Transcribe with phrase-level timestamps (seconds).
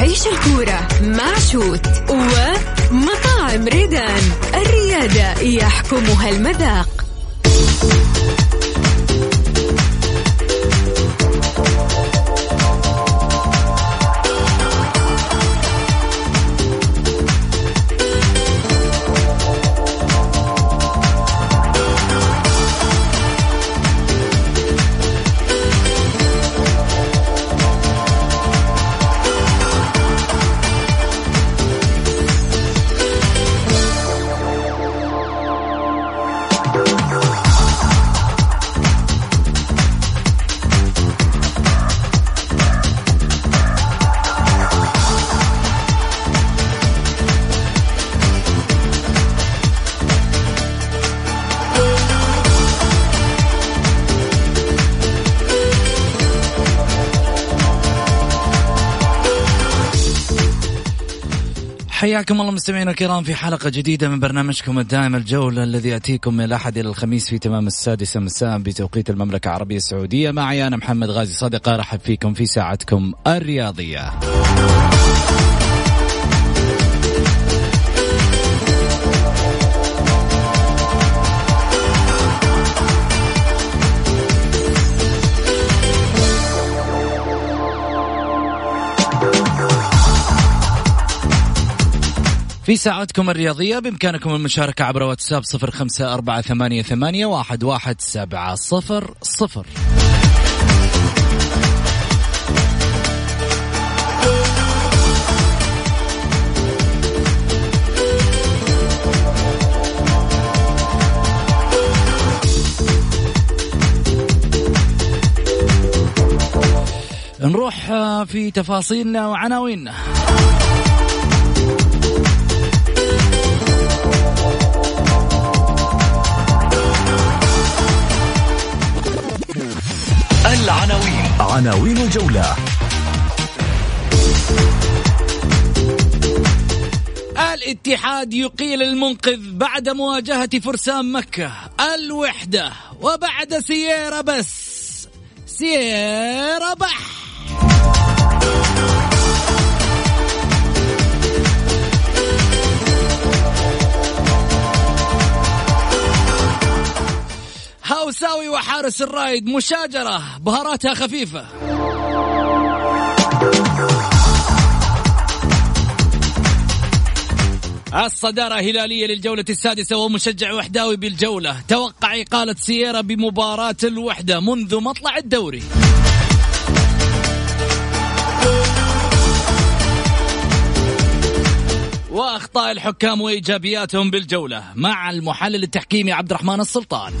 [0.00, 4.22] عيش الكورة مع شوت ومطاعم ريدان.
[4.54, 6.99] الريادة يحكمها المذاق.
[62.00, 66.78] حياكم الله مستمعينا الكرام في حلقة جديدة من برنامجكم الدائم الجولة الذي يأتيكم من الأحد
[66.78, 70.30] إلى الخميس في تمام السادسة مساء بتوقيت المملكة العربية السعودية.
[70.30, 74.10] معي أنا محمد غازي صدقة أرحب فيكم في ساعتكم الرياضية.
[92.70, 98.54] في ساعتكم الرياضية بإمكانكم المشاركة عبر واتساب صفر خمسة أربعة ثمانية, ثمانية واحد, واحد سبعة
[98.54, 99.66] صفر صفر.
[117.40, 119.92] نروح آه، في تفاصيلنا وعناويننا.
[130.50, 131.24] العناوين.
[131.40, 132.56] عناوين الجولة.
[137.54, 141.52] الاتحاد يقيل المنقذ بعد مواجهة فرسان مكة
[141.94, 145.08] الوحدة وبعد سييرا بس.
[145.46, 147.00] سييرا بح.
[158.00, 161.46] هاوساوي وحارس الرايد مشاجرة بهاراتها خفيفة.
[168.06, 171.60] الصدارة هلالية للجولة السادسة ومشجع وحداوي بالجولة.
[171.68, 175.62] توقع إقالة سييرا بمباراة الوحدة منذ مطلع الدوري.
[182.10, 187.12] وأخطاء الحكام وإيجابياتهم بالجولة مع المحلل التحكيمي عبد الرحمن السلطان.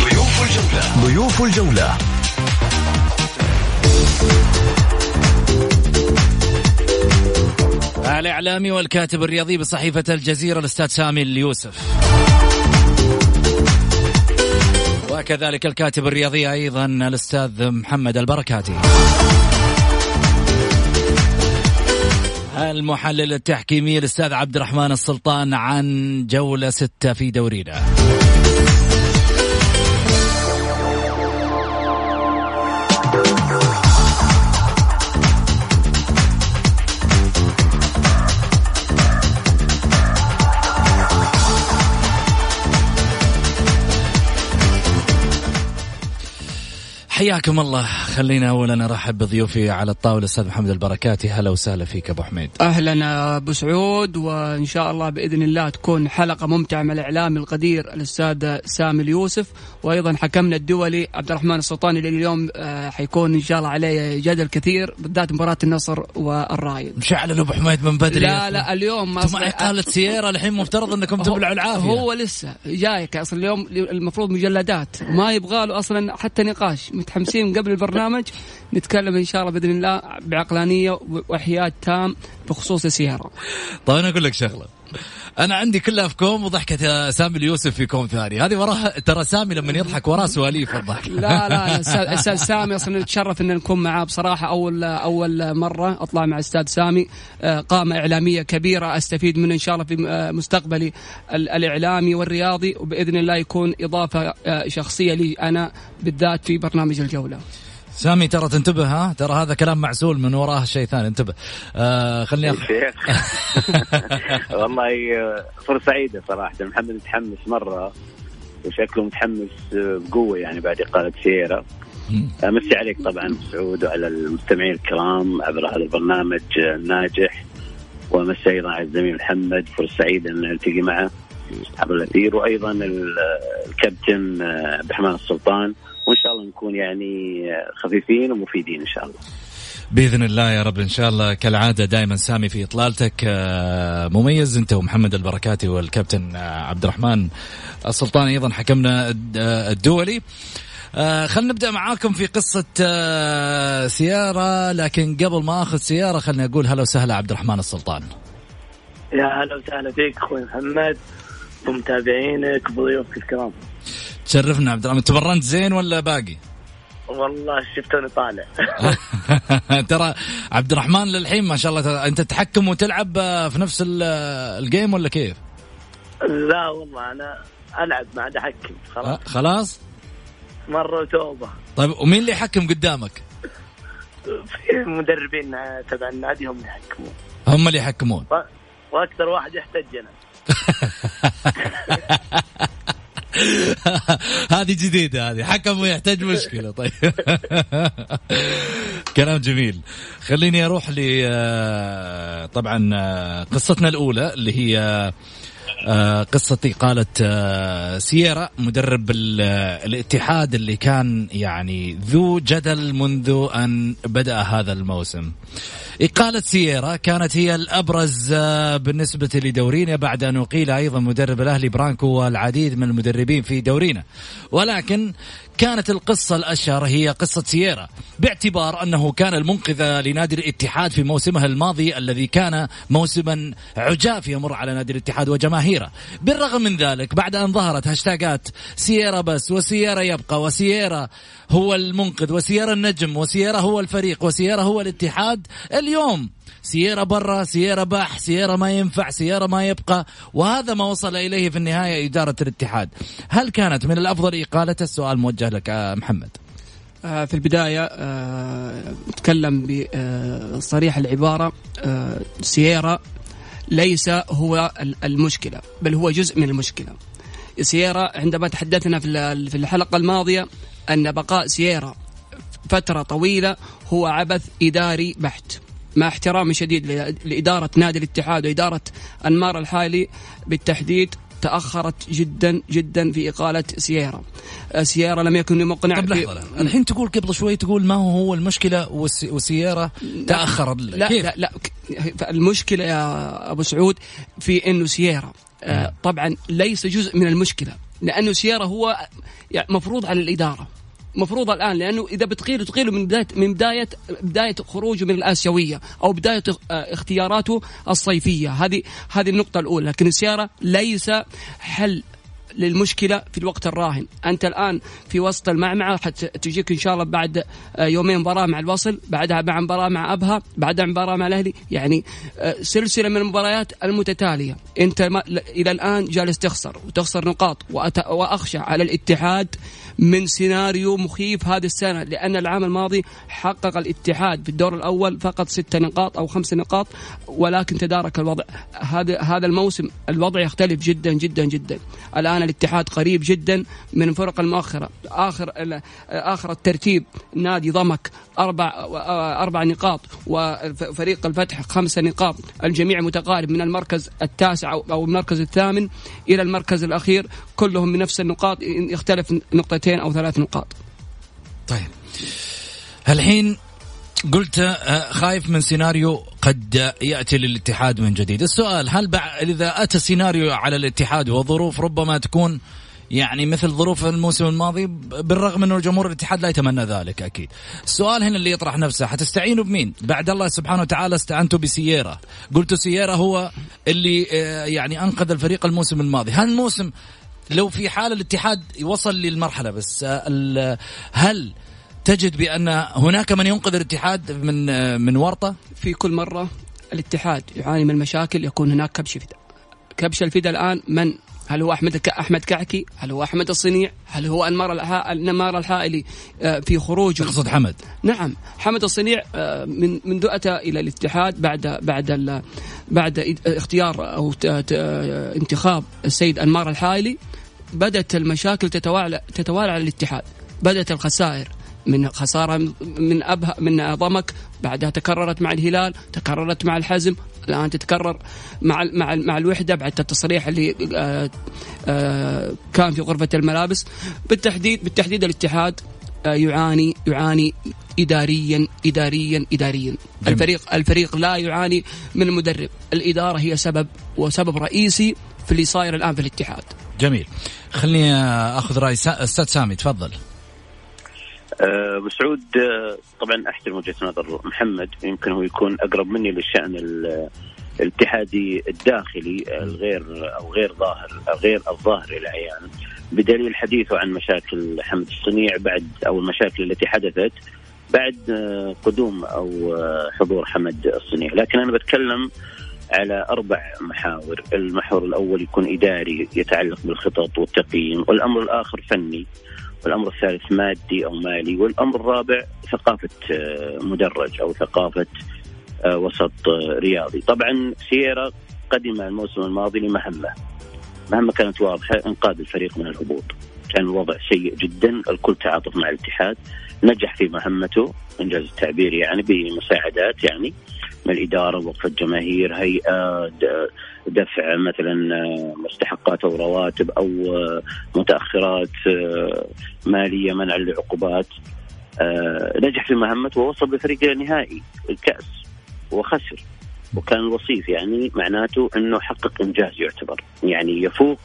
[0.00, 1.06] ضيوف الجولة.
[1.06, 1.98] ضيوف الجولة.
[8.18, 11.76] الإعلامي والكاتب الرياضي بصحيفة الجزيرة الأستاذ سامي اليوسف.
[15.18, 18.72] وكذلك الكاتب الرياضي أيضا الأستاذ محمد البركاتي.
[22.56, 27.82] المحلل التحكيمي الأستاذ عبد الرحمن السلطان عن جولة ستة في دورينا.
[47.16, 47.86] حياكم الله.
[47.86, 50.18] خلينا اولا ارحب بضيوفي على الطاولة.
[50.18, 52.50] الاستاذ محمد البركاتي هلا وسهلا فيك أبو حميد.
[52.60, 58.58] أهلا أبو سعود وإن شاء الله بإذن الله تكون حلقة ممتعة مع الإعلام القدير الأستاذ
[58.64, 59.46] سامي اليوسف.
[59.82, 64.46] وأيضا حكمنا الدولي عبد الرحمن السلطاني اللي اليوم آه، حيكون إن شاء الله عليه جدل
[64.46, 68.26] كثير بالذات مباراة النصر والرايد مشعل ابو حميد من بدري.
[68.26, 71.90] لا لا اليوم أنتم مع اقاله سيارة الحين مفترض أنكم تبلعوا العافية.
[71.90, 76.90] هو لسه جايك أصلا اليوم المفروض مجلدات ما يبغى له أصلا حتى نقاش.
[77.06, 78.24] متحمسين قبل البرنامج
[78.74, 82.16] نتكلم إن شاء الله بإذن الله بعقلانية وحياد تام
[82.48, 83.30] بخصوص السيارة.
[83.86, 84.66] طيب أنا أقول لك شغلة
[85.38, 89.54] أنا عندي كلها في كوم وضحكه سامي اليوسف في كوم ثاني هذه وراها ترى سامي
[89.54, 91.08] لما يضحك وراه سواليف الضحك.
[91.26, 91.80] لا لا
[92.14, 94.48] أستاذ سامي أصلا نتشرف إن نكون معاه بصراحة.
[94.48, 97.06] اول أول مرة أطلع مع أستاذ سامي
[97.42, 100.92] آه، قامة إعلامية كبيرة أستفيد منه إن شاء الله في آه، مستقبلي
[101.34, 105.72] الإعلامي والرياضي وبإذن الله يكون إضافة آه، شخصية لي أنا
[106.02, 107.38] بالذات في برنامج الجولة.
[107.96, 111.08] سامي ترى تنتبه ها؟ ترى هذا كلام معسول من وراه شيء ثاني.
[111.08, 111.34] انتبه.
[111.76, 112.70] آه خليني أخ...
[114.60, 116.54] والله آه، فرصة سعيدة صراحة.
[116.60, 117.92] محمد متحمس مرة
[118.64, 121.64] وشكله متحمس بقوة يعني بعد إقالة سييرا
[122.44, 127.44] أمسي عليك طبعا سعود وعلى المستمعين الكرام عبر هذا البرنامج الناجح.
[128.10, 131.10] وأمسي أيضا على الزميل محمد فرصة سعيدة أن نلتقي معه.
[131.78, 132.72] عبر الأثير وأيضا
[133.66, 135.74] الكابتن آه، عبد الرحمن السلطان.
[136.06, 137.42] وإن شاء الله نكون يعني
[137.76, 139.16] خفيفين ومفيدين إن شاء الله.
[139.90, 141.34] بإذن الله يا رب إن شاء الله.
[141.34, 144.56] كالعادة دائما سامي في إطلالتك آه، مميز.
[144.56, 147.28] أنت ومحمد البركاتي والكابتن آه، عبد الرحمن
[147.86, 150.20] السلطان أيضا حكمنا آه، الدولي.
[151.26, 152.64] خلينا نبدأ معاكم في قصة
[153.88, 154.72] سيارة.
[154.72, 158.02] لكن قبل ما أخذ سيارة خليني أقول هلا وسهلا عبد الرحمن السلطان.
[159.12, 160.96] يا هلا وسهلا فيك أخوي محمد.
[161.68, 163.52] ومتابعينك وضيوفك الكرام
[164.26, 166.36] تشرفنا عبد الرحمن تمرنت زين ولا باقي؟
[167.08, 168.44] والله شفتوني طالع
[169.90, 170.14] ترى
[170.52, 173.12] عبد الرحمن للحين ما شاء الله أنت تحكم وتلعب
[173.50, 175.36] في نفس الجيم ولا كيف؟
[176.22, 177.42] لا والله أنا
[177.80, 179.80] ألعب ما عاد أحكم خلاص خلاص؟
[180.68, 183.22] مرة توبه طيب ومين اللي يحكم قدامك؟
[184.24, 185.56] في مدربين
[185.90, 187.12] تبع النادي هم اللي يحكمون
[187.48, 188.26] هم اللي يحكمون
[188.92, 190.08] وأكثر واحد يحتج أنا
[194.50, 195.44] هذه جديدة هذه.
[195.44, 196.92] حكم ويحتاج مشكلة طيب.
[199.16, 199.80] كلام جميل.
[200.20, 200.94] خليني أروح ل
[201.24, 205.12] آه، طبعا آه، قصتنا الأولى اللي هي
[205.86, 207.06] آه، قصة إقالة
[207.98, 215.32] سييرا مدرب الاتحاد اللي كان يعني ذو جدل منذ أن بدأ هذا الموسم.
[216.00, 222.06] إقالة سييرا كانت هي الأبرز آه، بالنسبة لدورينا بعد أن أقيل أيضا مدرب الأهلي برانكو
[222.06, 224.02] والعديد من المدربين في دورينا.
[224.52, 225.12] ولكن
[225.58, 227.88] كانت القصة الأشهر هي قصة سييرا
[228.18, 234.74] باعتبار أنه كان المنقذ لنادي الاتحاد في موسمه الماضي الذي كان موسما عجاف يمر على
[234.74, 235.90] نادي الاتحاد وجماهيره.
[236.22, 241.08] بالرغم من ذلك بعد أن ظهرت هاشتاجات سييرا بس وسييرا يبقى وسييرا
[241.50, 246.30] هو المنقذ وسييرا النجم وسييرا هو الفريق وسييرا هو الاتحاد اليوم.
[246.62, 250.06] سيارة برا سيارة بح سيارة ما ينفع سيارة ما يبقى.
[250.34, 252.88] وهذا ما وصل إليه في النهاية إدارة الاتحاد.
[253.28, 256.28] هل كانت من الأفضل إقالة؟ السؤال موجه لك آه، محمد.
[257.04, 257.90] آه، في البداية
[259.08, 259.66] نتكلم
[260.56, 261.52] بصريح العبارة
[262.40, 263.00] سيارة
[263.68, 264.72] ليس هو
[265.04, 266.88] المشكلة بل هو جزء من المشكلة.
[267.60, 270.48] سيارة عندما تحدثنا في الحلقة الماضية
[270.90, 271.96] أن بقاء سيارة
[272.68, 273.56] فترة طويلة
[273.88, 275.58] هو عبث إداري بحت.
[275.96, 276.86] مع احترامي شديد
[277.24, 278.80] لإدارة نادي الاتحاد وإدارة
[279.26, 280.08] أنمار الحالي
[280.46, 284.22] بالتحديد تأخرت جدا جدا في إقالة سيارة
[284.72, 288.34] آه، سيارة لم يكن مقنع طب لحظة الحين تقول قبل شوي تقول ما هو هو
[288.34, 288.92] المشكلة
[289.30, 289.90] وسيارة
[290.26, 291.50] تأخر؟ لا كيف؟ لا لا
[292.30, 293.98] المشكلة يا أبو سعود
[294.40, 295.92] في أنه سيارة آه نعم.
[296.02, 297.72] طبعا ليس جزء من المشكلة.
[298.02, 299.08] لأنه سيارة هو
[299.50, 300.68] يعني مفروض على الإدارة.
[301.14, 303.88] مفروض الآن لأنه إذا بتقيله تقيله من بدايه من بدايه
[304.22, 308.50] بداية خروجه من الآسيوية أو بداية اختياراته الصيفية.
[308.50, 311.10] هذه هذه النقطة الأولى لكن السيارة ليس
[311.58, 312.02] حل
[312.56, 314.06] للمشكلة في الوقت الراهن.
[314.26, 317.42] أنت الآن في وسط المعمعة حتجيك إن شاء الله بعد
[317.76, 321.54] آه، يومين مباراة مع الوصل بعدها مع مباراة مع أبها بعدها مباراة مع الأهلي.
[321.70, 322.04] يعني
[322.38, 324.56] آه، سلسلة من المباريات المتتالية.
[324.80, 327.62] أنت إلى الآن جالس تخسر وتخسر نقاط
[328.10, 329.56] وأخشى على الاتحاد
[329.98, 335.76] من سيناريو مخيف هذه السنة لأن العام الماضي حقق الاتحاد في الدور الأول فقط ست
[335.76, 336.86] نقاط أو خمس نقاط
[337.28, 338.44] ولكن تدارك الوضع.
[338.74, 341.78] هذا هذا الموسم الوضع يختلف جدا جدا جدا.
[342.16, 344.88] الآن الاتحاد قريب جدا من الفرق المؤخرة.
[345.06, 345.52] آخر
[346.08, 348.72] آخر الترتيب نادي ضمك أربع
[349.42, 352.36] أربع نقاط وفريق الفتح خمس نقاط.
[352.64, 355.88] الجميع متقارب من المركز التاسع أو المركز الثامن
[356.28, 357.26] إلى المركز الأخير.
[357.56, 360.66] كلهم بنفس النقاط يختلف نقطتين أو ثلاث نقاط.
[361.68, 361.86] طيب.
[363.08, 363.56] الحين
[364.32, 370.52] قلت آه، خايف من سيناريو قد يأتي للاتحاد من جديد، السؤال هل إذا أتى سيناريو
[370.52, 372.60] على الاتحاد وظروف ربما تكون
[373.10, 377.48] يعني مثل ظروف الموسم الماضي بالرغم أنه جمهور الاتحاد لا يتمنى ذلك أكيد.
[377.84, 382.18] السؤال هنا اللي يطرح نفسه حتستعينوا بمين؟ بعد الله سبحانه وتعالى استعنتوا بسييرا،
[382.54, 383.50] قلتوا سييرا هو
[383.88, 386.90] اللي آه، يعني أنقذ الفريق الموسم الماضي، هل الموسم
[387.50, 390.78] لو في حال الاتحاد يوصل للمرحلة بس آه،
[391.12, 391.52] هل
[392.06, 394.66] تجد بأن هناك من ينقذ الاتحاد من
[395.00, 396.50] من ورطة؟ في كل مرة
[396.92, 399.36] الاتحاد يعاني من مشاكل يكون هناك كبش فدا.
[399.96, 401.14] كبش الفدا الآن من؟
[401.46, 404.72] هل هو أحمد أحمد كعكي؟ هل هو أحمد الصنيع؟ هل هو أنمار
[405.12, 406.04] النمار الحائلي
[406.42, 411.78] آه، في خروجه؟ تقصد حمد؟ نعم، حمد الصنيع آه، من منذ أتى إلى الاتحاد بعد
[411.82, 412.42] بعد
[412.88, 414.34] بعد اختيار أو
[415.36, 417.18] انتخاب السيد أنمار الحائلي
[417.72, 420.22] بدأت المشاكل تتوالى تتوالى على الاتحاد،
[420.62, 421.55] بدأت الخسائر
[421.86, 422.56] من خسارة
[422.98, 427.14] من أبها من ضمك بعدها تكررت مع الهلال تكررت مع الحزم.
[427.48, 428.18] الآن تتكرر
[428.62, 431.30] مع مع مع الوحدة بعد التصريح اللي آه،
[431.88, 433.84] آه، كان في غرفة الملابس.
[434.30, 435.80] بالتحديد بالتحديد الاتحاد
[436.26, 437.54] آه، يعاني يعاني
[437.98, 439.96] اداريا اداريا اداريا.
[440.22, 440.32] جميل.
[440.34, 445.14] الفريق الفريق لا يعاني من المدرب الإدارة هي سبب وسبب رئيسي
[445.46, 446.64] في اللي صاير الآن في الاتحاد.
[447.00, 447.26] جميل.
[447.70, 448.14] خليني
[448.58, 450.10] آخذ رأي أستاذ سامي تفضل.
[451.60, 454.88] ابو سعود آه، طبعا احترم وجهة نظر محمد.
[455.02, 456.76] يمكن هو يكون أقرب مني للشأن
[457.80, 461.08] الاتحادي الداخلي الغير أو غير ظاهر
[461.42, 462.68] غير الظاهر إلى عيان
[463.12, 467.32] بدليل حديثه عن مشاكل حمد الصنيع بعد أو المشاكل التي حدثت
[467.90, 469.76] بعد آه، قدوم أو
[470.12, 472.30] حضور حمد الصنيع، لكن أنا بتكلم
[472.92, 479.26] على أربع محاور، المحور الأول يكون إداري يتعلق بالخطط والتقييم، والأمر الآخر فني.
[479.86, 485.06] والأمر الثالث مادي أو مالي والأمر الرابع ثقافة آه، مدرج أو ثقافة
[485.84, 487.20] آه، وسط آه، رياضي.
[487.20, 488.30] طبعا سييرا
[488.70, 490.28] قدم الموسم الماضي لمهمه
[491.12, 493.24] مهمه كانت واضحة إنقاذ الفريق من الهبوط.
[493.68, 496.36] كان الوضع سيء جدا الكل تعاطف مع الاتحاد.
[496.82, 500.52] نجح في مهمته انجاز التعبير يعني بمساعدات يعني
[501.06, 503.30] من الإدارة وقف الجماهير هيئة
[504.06, 507.04] دفع مثلا آه، مستحقات أو رواتب أو
[507.36, 507.62] آه،
[507.96, 509.46] متأخرات آه،
[509.86, 511.26] مالية منع لعقوبات
[512.56, 515.24] نجح في مهمته ووصل بفريق نهائي الكأس
[515.90, 516.44] وخسر
[516.96, 521.20] وكان الوصيف يعني معناته إنه حقق إنجاز يعتبر يعني يفوق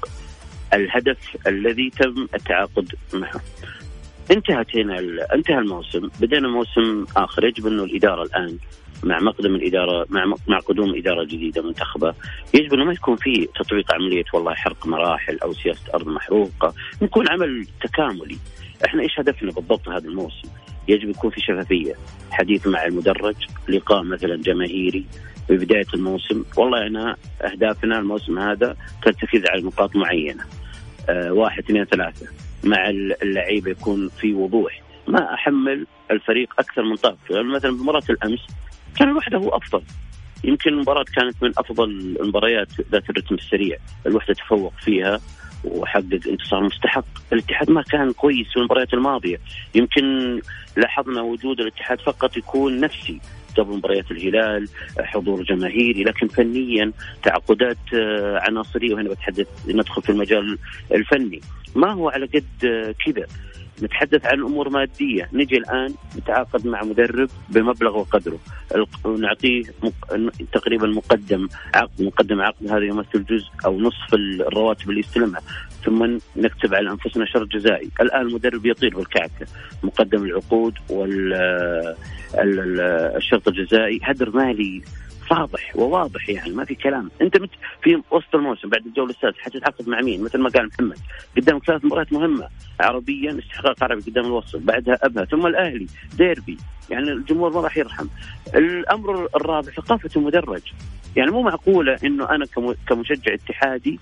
[0.74, 3.42] الهدف الذي تم التعاقد معه.
[4.32, 5.00] انتهت هنا
[5.34, 6.10] انتهى الموسم.
[6.22, 7.46] بدينا موسم آخر.
[7.46, 8.58] يجب أنه الإدارة الآن
[9.04, 12.14] مع مقدم الإدارة مع مع قدوم إدارة جديدة منتخبة
[12.54, 16.74] يجب أنه ما يكون في تطبيق عملية والله حرق مراحل أو سياسة أرض محروقة.
[17.02, 18.38] يكون عمل تكاملي.
[18.86, 20.50] إحنا إيش هدفنا بالضبط هذا الموسم؟
[20.88, 21.94] يجب يكون في شفافية.
[22.32, 23.36] حديث مع المدرج
[23.70, 25.06] لقاء مثلا جماهيري
[25.48, 26.44] في بدايه الموسم.
[26.58, 30.44] والله أنا أهدافنا الموسم هذا ترتكز على نقاط معينة.
[31.10, 32.28] أه واحد اثنين ثلاثة.
[32.64, 34.82] مع اللعيبه يكون في وضوح.
[35.08, 37.18] ما أحمل الفريق أكثر من طرف.
[37.30, 38.40] يعني مثلا بمباراه الأمس
[38.96, 39.82] كان الوحدة هو أفضل.
[40.44, 41.90] يمكن المباراة كانت من أفضل
[42.22, 45.20] المباريات ذات الرتم السريع، الوحدة تفوق فيها
[45.64, 49.38] وحقق انتصار مستحق، الاتحاد ما كان كويس في المباريات الماضية،
[49.76, 50.40] يمكن
[50.78, 53.22] لاحظنا وجود الاتحاد فقط يكون نفسي.
[53.58, 54.68] قبل مباريات الهلال
[55.00, 56.92] حضور جماهيري لكن فنيا
[57.24, 60.58] تعاقدات آه، عناصرية وهنا بتحدث ندخل في المجال
[60.92, 61.42] الفني.
[61.76, 63.28] ما هو على قد آه، كذا؟
[63.84, 65.30] نتحدث عن امور مادية.
[65.34, 68.40] نجي الآن نتعاقد مع مدرب بمبلغ وقدره.
[69.06, 69.64] نعطيه
[70.52, 75.42] تقريبا مقدم عقد مقدم عقد هذا يمثل جزء أو نصف الرواتب اللي يستلمها.
[75.86, 77.90] ثم نكتب على أنفسنا شرط جزائي.
[78.02, 79.48] الآن المدرب يطير بالكعكة.
[79.84, 81.28] مقدم العقود والشرط
[83.48, 84.00] الجزائي.
[84.04, 84.82] هدر مالي
[85.32, 87.12] واضح وواضح يعني ما في كلام.
[87.22, 87.50] أنت مت
[87.84, 90.98] في وسط الموسم بعد الجولة السادسة حتتعاقد مع مين؟ مثل ما قال محمد
[91.38, 92.48] قدامك ثلاث مباريات مهمة
[92.80, 96.58] عربيا استحقاق عربي قدام الوسط بعدها أبها ثم الأهلي ديربي.
[96.90, 98.08] يعني الجمهور ما راح يرحم.
[98.56, 100.62] الأمر الرابع ثقافة المدرج.
[101.16, 102.46] يعني مو معقولة إنه أنا
[102.88, 104.00] كمشجع اتحادي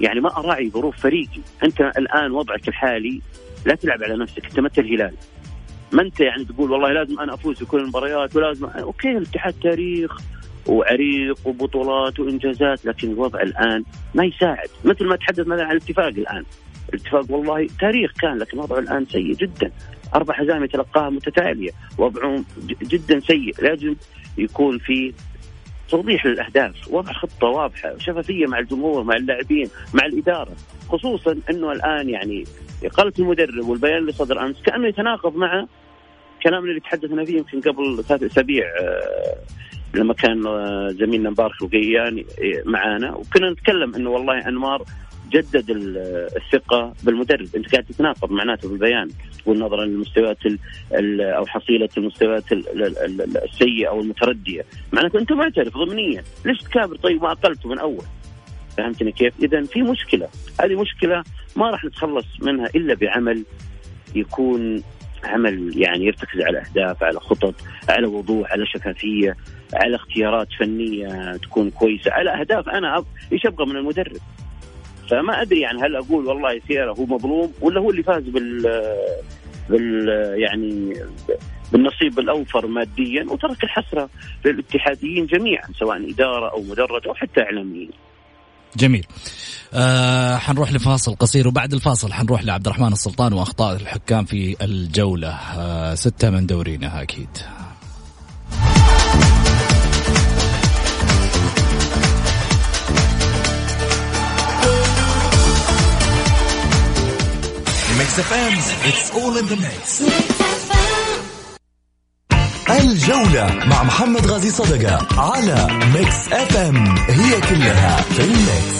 [0.00, 1.40] يعني ما أراعي ظروف فريقي.
[1.64, 3.20] أنت الآن وضعك الحالي
[3.66, 5.14] لا تلعب على نفسك أنت مثل الهلال؟
[5.92, 10.18] ما أنت يعني تقول والله لازم أنا أفوز في كل المباريات ولازم أوكي الاتحاد تاريخ
[10.68, 13.84] وعريق وبطولات وإنجازات لكن الوضع الآن
[14.14, 14.68] ما يساعد.
[14.84, 16.44] مثل ما تحدث مثلا عن الاتفاق الآن.
[16.88, 19.70] الاتفاق والله تاريخ كان لكن وضعه الآن سيء جدا.
[20.14, 21.70] أربع حزام يتلقاها متتالية.
[21.98, 22.44] وضعهم
[22.82, 23.54] جدا سيء.
[23.62, 23.94] لازم
[24.38, 25.12] يكون في
[25.88, 30.52] توضيح للاهداف وضع خطة واضحة شفافية مع الجمهور مع اللاعبين مع الإدارة.
[30.88, 32.44] خصوصا إنه الآن يعني
[32.84, 35.66] إقالة المدرب والبيان اللي صدر أمس كأنه يتناقض مع
[36.42, 39.38] كلامنا اللي تحدثنا فيه يمكن قبل ثلاث أسابيع آه،
[39.94, 42.24] لما كان آه، زميلنا مبارك الغيان
[42.64, 43.14] معانا.
[43.14, 44.84] وكنا نتكلم إنه والله انمار
[45.32, 45.64] جدد
[46.36, 47.48] الثقة بالمدرب.
[47.56, 50.38] أنت قاعد تتناقض معناته بالبيان تقول للمستويات
[51.20, 54.64] أو حصيلة المستويات السيئة أو المتردية.
[54.92, 56.22] معناته أنت معترف ضمنيا.
[56.44, 58.04] ليش تكابر؟ طيب ما اقلته من أول.
[58.76, 60.28] فهمتني كيف؟ اذا في مشكلة،
[60.60, 61.24] هذه مشكلة
[61.56, 63.44] ما راح نتخلص منها إلا بعمل
[64.14, 64.82] يكون
[65.24, 67.54] عمل يعني يرتكز على أهداف، على خطط،
[67.88, 69.36] على وضوح، على شفافية،
[69.74, 74.16] على اختيارات فنية تكون كويسة، على أهداف أنا إيش أبغى من المدرب؟
[75.10, 78.62] فما أدري يعني هل أقول والله سيارة هو مظلوم ولا هو اللي فاز بال
[79.68, 80.94] بال يعني
[81.72, 84.08] بالنصيب الأوفر ماديا وترك الحسرة
[84.44, 87.90] للاتحاديين جميعا سواء إدارة أو مدرج أو حتى إعلاميين.
[88.76, 89.06] جميل
[89.74, 95.94] آه حنروح لفاصل قصير وبعد الفاصل حنروح لعبد الرحمن السلطان وأخطاء الحكام في الجولة آه
[95.94, 97.28] ستة من دورينا أكيد
[108.18, 108.58] FM
[108.88, 110.02] it's all in the mix
[112.70, 118.78] الجولة مع محمد غازي صدقة على Mix FM هي كلها في ال mix.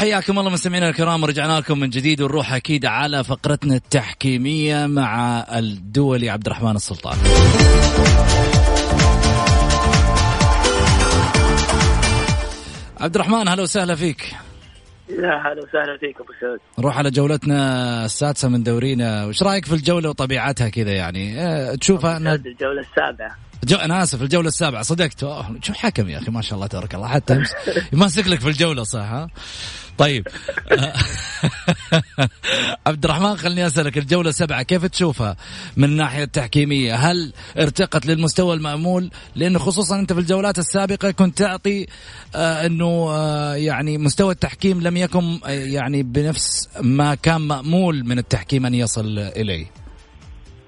[0.00, 6.30] حياكم الله مستمعينا الكرام ورجعنا لكم من جديد ونروح أكيد على فقرتنا التحكيمية مع الدولي
[6.30, 7.18] عبد الرحمن السلطان.
[13.00, 14.34] عبد الرحمن هلا وسهلا فيك.
[15.08, 16.58] يا هلا وسهلا فيك أبو سعود.
[16.78, 22.16] نروح على جولتنا السادسة من دورينا، وش رأيك في الجولة وطبيعتها كذا يعني؟ أه تشوفها
[22.16, 22.26] أن...
[22.26, 23.36] الجولة السابعة.
[23.64, 25.20] جو أنا آسف الجولة السابعة صدقت
[25.62, 27.42] شوف حكم يا أخي ما شاء الله تبارك الله حتى
[27.92, 29.28] يمسك لك في الجولة صح ها
[30.00, 30.28] طيب
[32.86, 35.36] عبد الرحمن خليني أسألك الجولة سبعة كيف تشوفها
[35.76, 41.86] من الناحية التحكيمية؟ هل ارتقت للمستوى المأمول؟ لأنه خصوصا أنت في الجولات السابقة كنت تعطي
[42.34, 48.18] آه إنه آه يعني مستوى التحكيم لم يكن آه يعني بنفس ما كان مأمول من
[48.18, 49.66] التحكيم أن يصل إليه.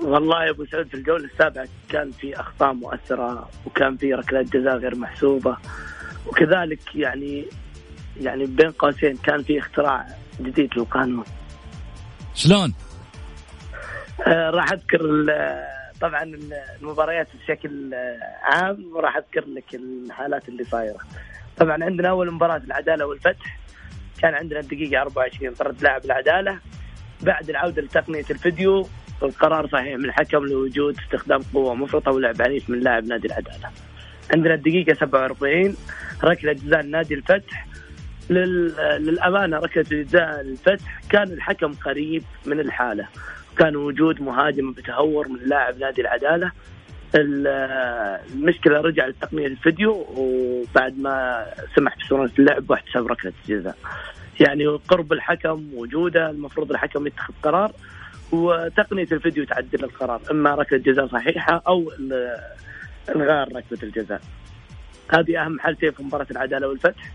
[0.00, 4.76] والله يا أبو سعود في الجولة السابعة كان في أخطاء مؤثرة وكان في ركلات جزاء
[4.76, 5.56] غير محسوبة
[6.26, 7.44] وكذلك يعني
[8.20, 10.06] يعني بين قوسين كان في اختراع
[10.40, 11.24] جديد للقانون
[12.34, 12.74] شلون؟
[14.26, 15.00] آه راح أذكر
[16.00, 16.22] طبعا
[16.80, 17.94] المباريات بشكل
[18.42, 20.98] عام وراح أذكر لك الحالات اللي صايرة.
[21.56, 23.58] طبعا عندنا أول مباراة العدالة والفتح
[24.22, 26.58] كان عندنا الدقيقة 24 طرد لاعب العدالة
[27.20, 28.88] بعد العودة لتقنية الفيديو
[29.22, 33.70] القرار صحيح من الحكم لوجود استخدام قوة مفرطة ولعب عنيف من لاعب نادي العدالة.
[34.34, 35.76] عندنا الدقيقة 47
[36.24, 37.66] ركلة جزاء نادي الفتح
[38.30, 43.08] للأمانة ركلة جزاء الفتح كان الحكم قريب من الحالة.
[43.58, 46.52] كان وجود مهاجم بتهور من لاعب نادي العدالة.
[47.14, 53.76] المشكلة رجع لتقنية الفيديو وبعد ما سمح بصورة اللعب واحتساب ركلة الجزاء.
[54.40, 57.72] يعني قرب الحكم وجوده المفروض الحكم يتخذ قرار
[58.32, 60.20] وتقنية الفيديو تعدل القرار.
[60.30, 61.92] إما ركلة جزاء صحيحة أو
[63.08, 64.20] الغاء ركلة الجزاء.
[65.10, 67.12] هذه أهم حالتين في مباراة العدالة والفتح.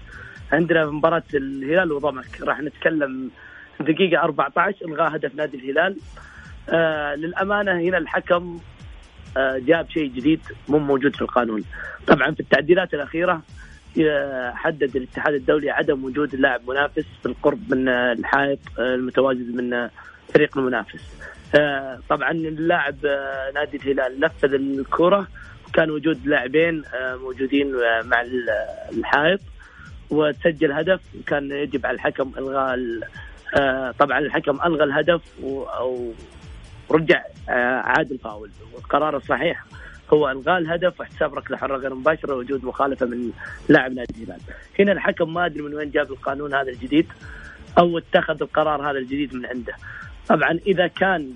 [0.51, 3.31] عندنا مباراة الهلال وضمك راح نتكلم
[3.79, 5.97] دقيقة 14 الغاء هدف نادي الهلال.
[6.69, 8.59] آه للأمانة هنا الحكم
[9.37, 11.63] آه جاب شيء جديد مو موجود في القانون.
[12.07, 13.41] طبعا في التعديلات الأخيرة
[14.01, 19.89] آه، حدد الاتحاد الدولي عدم وجود لاعب منافس بالقرب من الحائط آه، المتواجد من
[20.33, 21.03] فريق المنافس.
[21.55, 22.95] آه، طبعا اللاعب
[23.55, 25.27] نادي الهلال نفذ الكرة
[25.67, 26.83] وكان وجود لاعبين
[27.21, 27.71] موجودين
[28.03, 28.25] مع
[28.91, 29.39] الحائط.
[30.09, 32.79] وتسجل هدف وكان يجب على الحكم إلغاء
[33.55, 36.11] آه، طبعا الحكم ألغى الهدف أو
[36.91, 39.65] رجع آه، عاد الفاول والقرار الصحيح
[40.13, 43.31] هو إلغاء الهدف واحتساب ركلة حرة غير مباشرة وجود مخالفة من
[43.69, 44.39] لاعب نادي الهلال.
[44.79, 47.07] هنا الحكم ما أدري من وين جاب القانون هذا الجديد
[47.79, 49.73] أو اتخذ القرار هذا الجديد من عنده.
[50.27, 51.33] طبعا إذا كان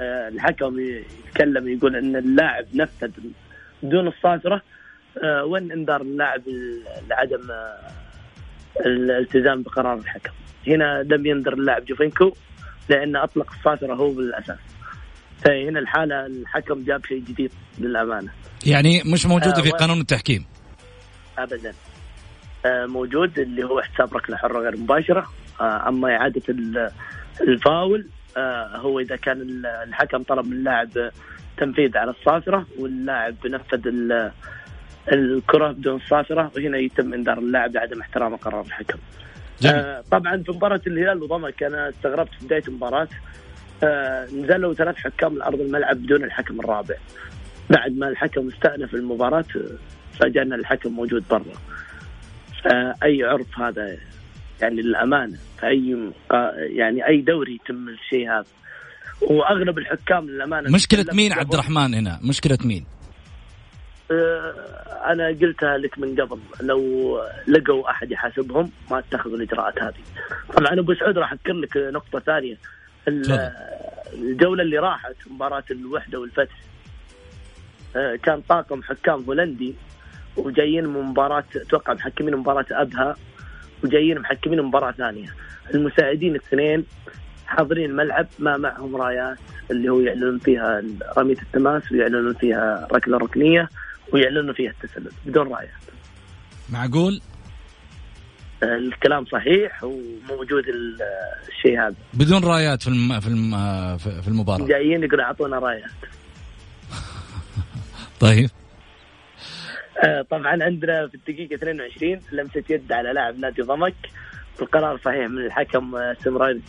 [0.00, 3.10] آه، الحكم يتكلم يقول إن اللاعب نفذ
[3.82, 4.62] بدون الصافره
[5.44, 6.42] وين انذار اللاعب
[7.10, 7.40] لعدم
[8.86, 10.32] الالتزام بقرار الحكم.
[10.66, 12.32] هنا لم ينذر اللاعب جوفينكو
[12.88, 14.58] لأنه أطلق الصافرة هو بالأساس.
[15.44, 18.30] فهنا الحالة الحكم جاب شيء جديد للأمانة.
[18.66, 20.46] يعني مش موجودة آه في قانون التحكيم.
[21.38, 21.72] أبدا.
[22.66, 25.30] آه موجود اللي هو احتساب ركلة حرة غير مباشرة.
[25.60, 26.42] آه أما إعادة
[27.40, 30.88] الفاول آه هو إذا كان الحكم طلب من اللاعب
[31.56, 33.88] تنفيذ على الصافرة واللاعب نفذ
[35.12, 38.98] الكرة بدون صافرة وهنا يتم إنذار اللاعب بعدم احترام قرار الحكم.
[39.66, 43.08] آه طبعا في مباراة الهلال وضمك أنا استغربت في بداية المباراة.
[43.82, 46.94] آه نزلوا ثلاث حكام أرض الملعب بدون الحكم الرابع.
[47.70, 49.44] بعد ما الحكم استأنف المباراة
[50.20, 51.54] فاجأنا الحكم موجود برا.
[52.72, 53.96] آه أي عرف هذا؟
[54.62, 56.10] يعني للأمانة في أي
[56.56, 58.44] يعني أي دوري يتم الشيء هذا.
[59.20, 62.99] وأغلب الحكام للأمانة مشكلة مين عبد الرحمن هنا؟ مشكلة مين؟ آه،
[65.06, 70.02] أنا قلتها لك من قبل لو لقوا أحد يحاسبهم ما اتخذوا الإجراءات هذه.
[70.56, 72.56] طبعا أبو سعود راح أذكر لك نقطة ثانية.
[74.14, 76.56] الجولة اللي راحت مباراة الوحدة والفتح
[77.96, 79.74] آه، كان طاقم حكام هولندي
[80.36, 83.16] وجايين من مباراة أتوقع محكمين مباراة أبها
[83.84, 85.34] وجايين محكمين مباراة ثانية.
[85.74, 86.84] المساعدين الاثنين
[87.46, 89.38] حاضرين الملعب ما معهم رايات
[89.70, 90.82] اللي هو يعلنون فيها
[91.18, 93.68] رمية التماس ويعلنون فيها ركلة ركنية.
[94.12, 95.70] ويعلنوا فيها التسلل بدون رايات.
[96.70, 97.20] معقول؟
[98.62, 100.64] الكلام صحيح وموجود
[101.48, 101.94] الشيء هذا.
[102.14, 103.20] بدون رايات في الم...
[103.20, 103.56] في الم...
[103.98, 104.66] في المباراة.
[104.66, 105.90] جايين يقولوا أعطونا رايات.
[108.20, 108.50] طيب.
[110.04, 113.94] آه، طبعا عندنا في الدقيقة 22 لمسة يد على لاعب نادي ضمك
[114.62, 116.60] القرار صحيح من الحكم آه، استمرار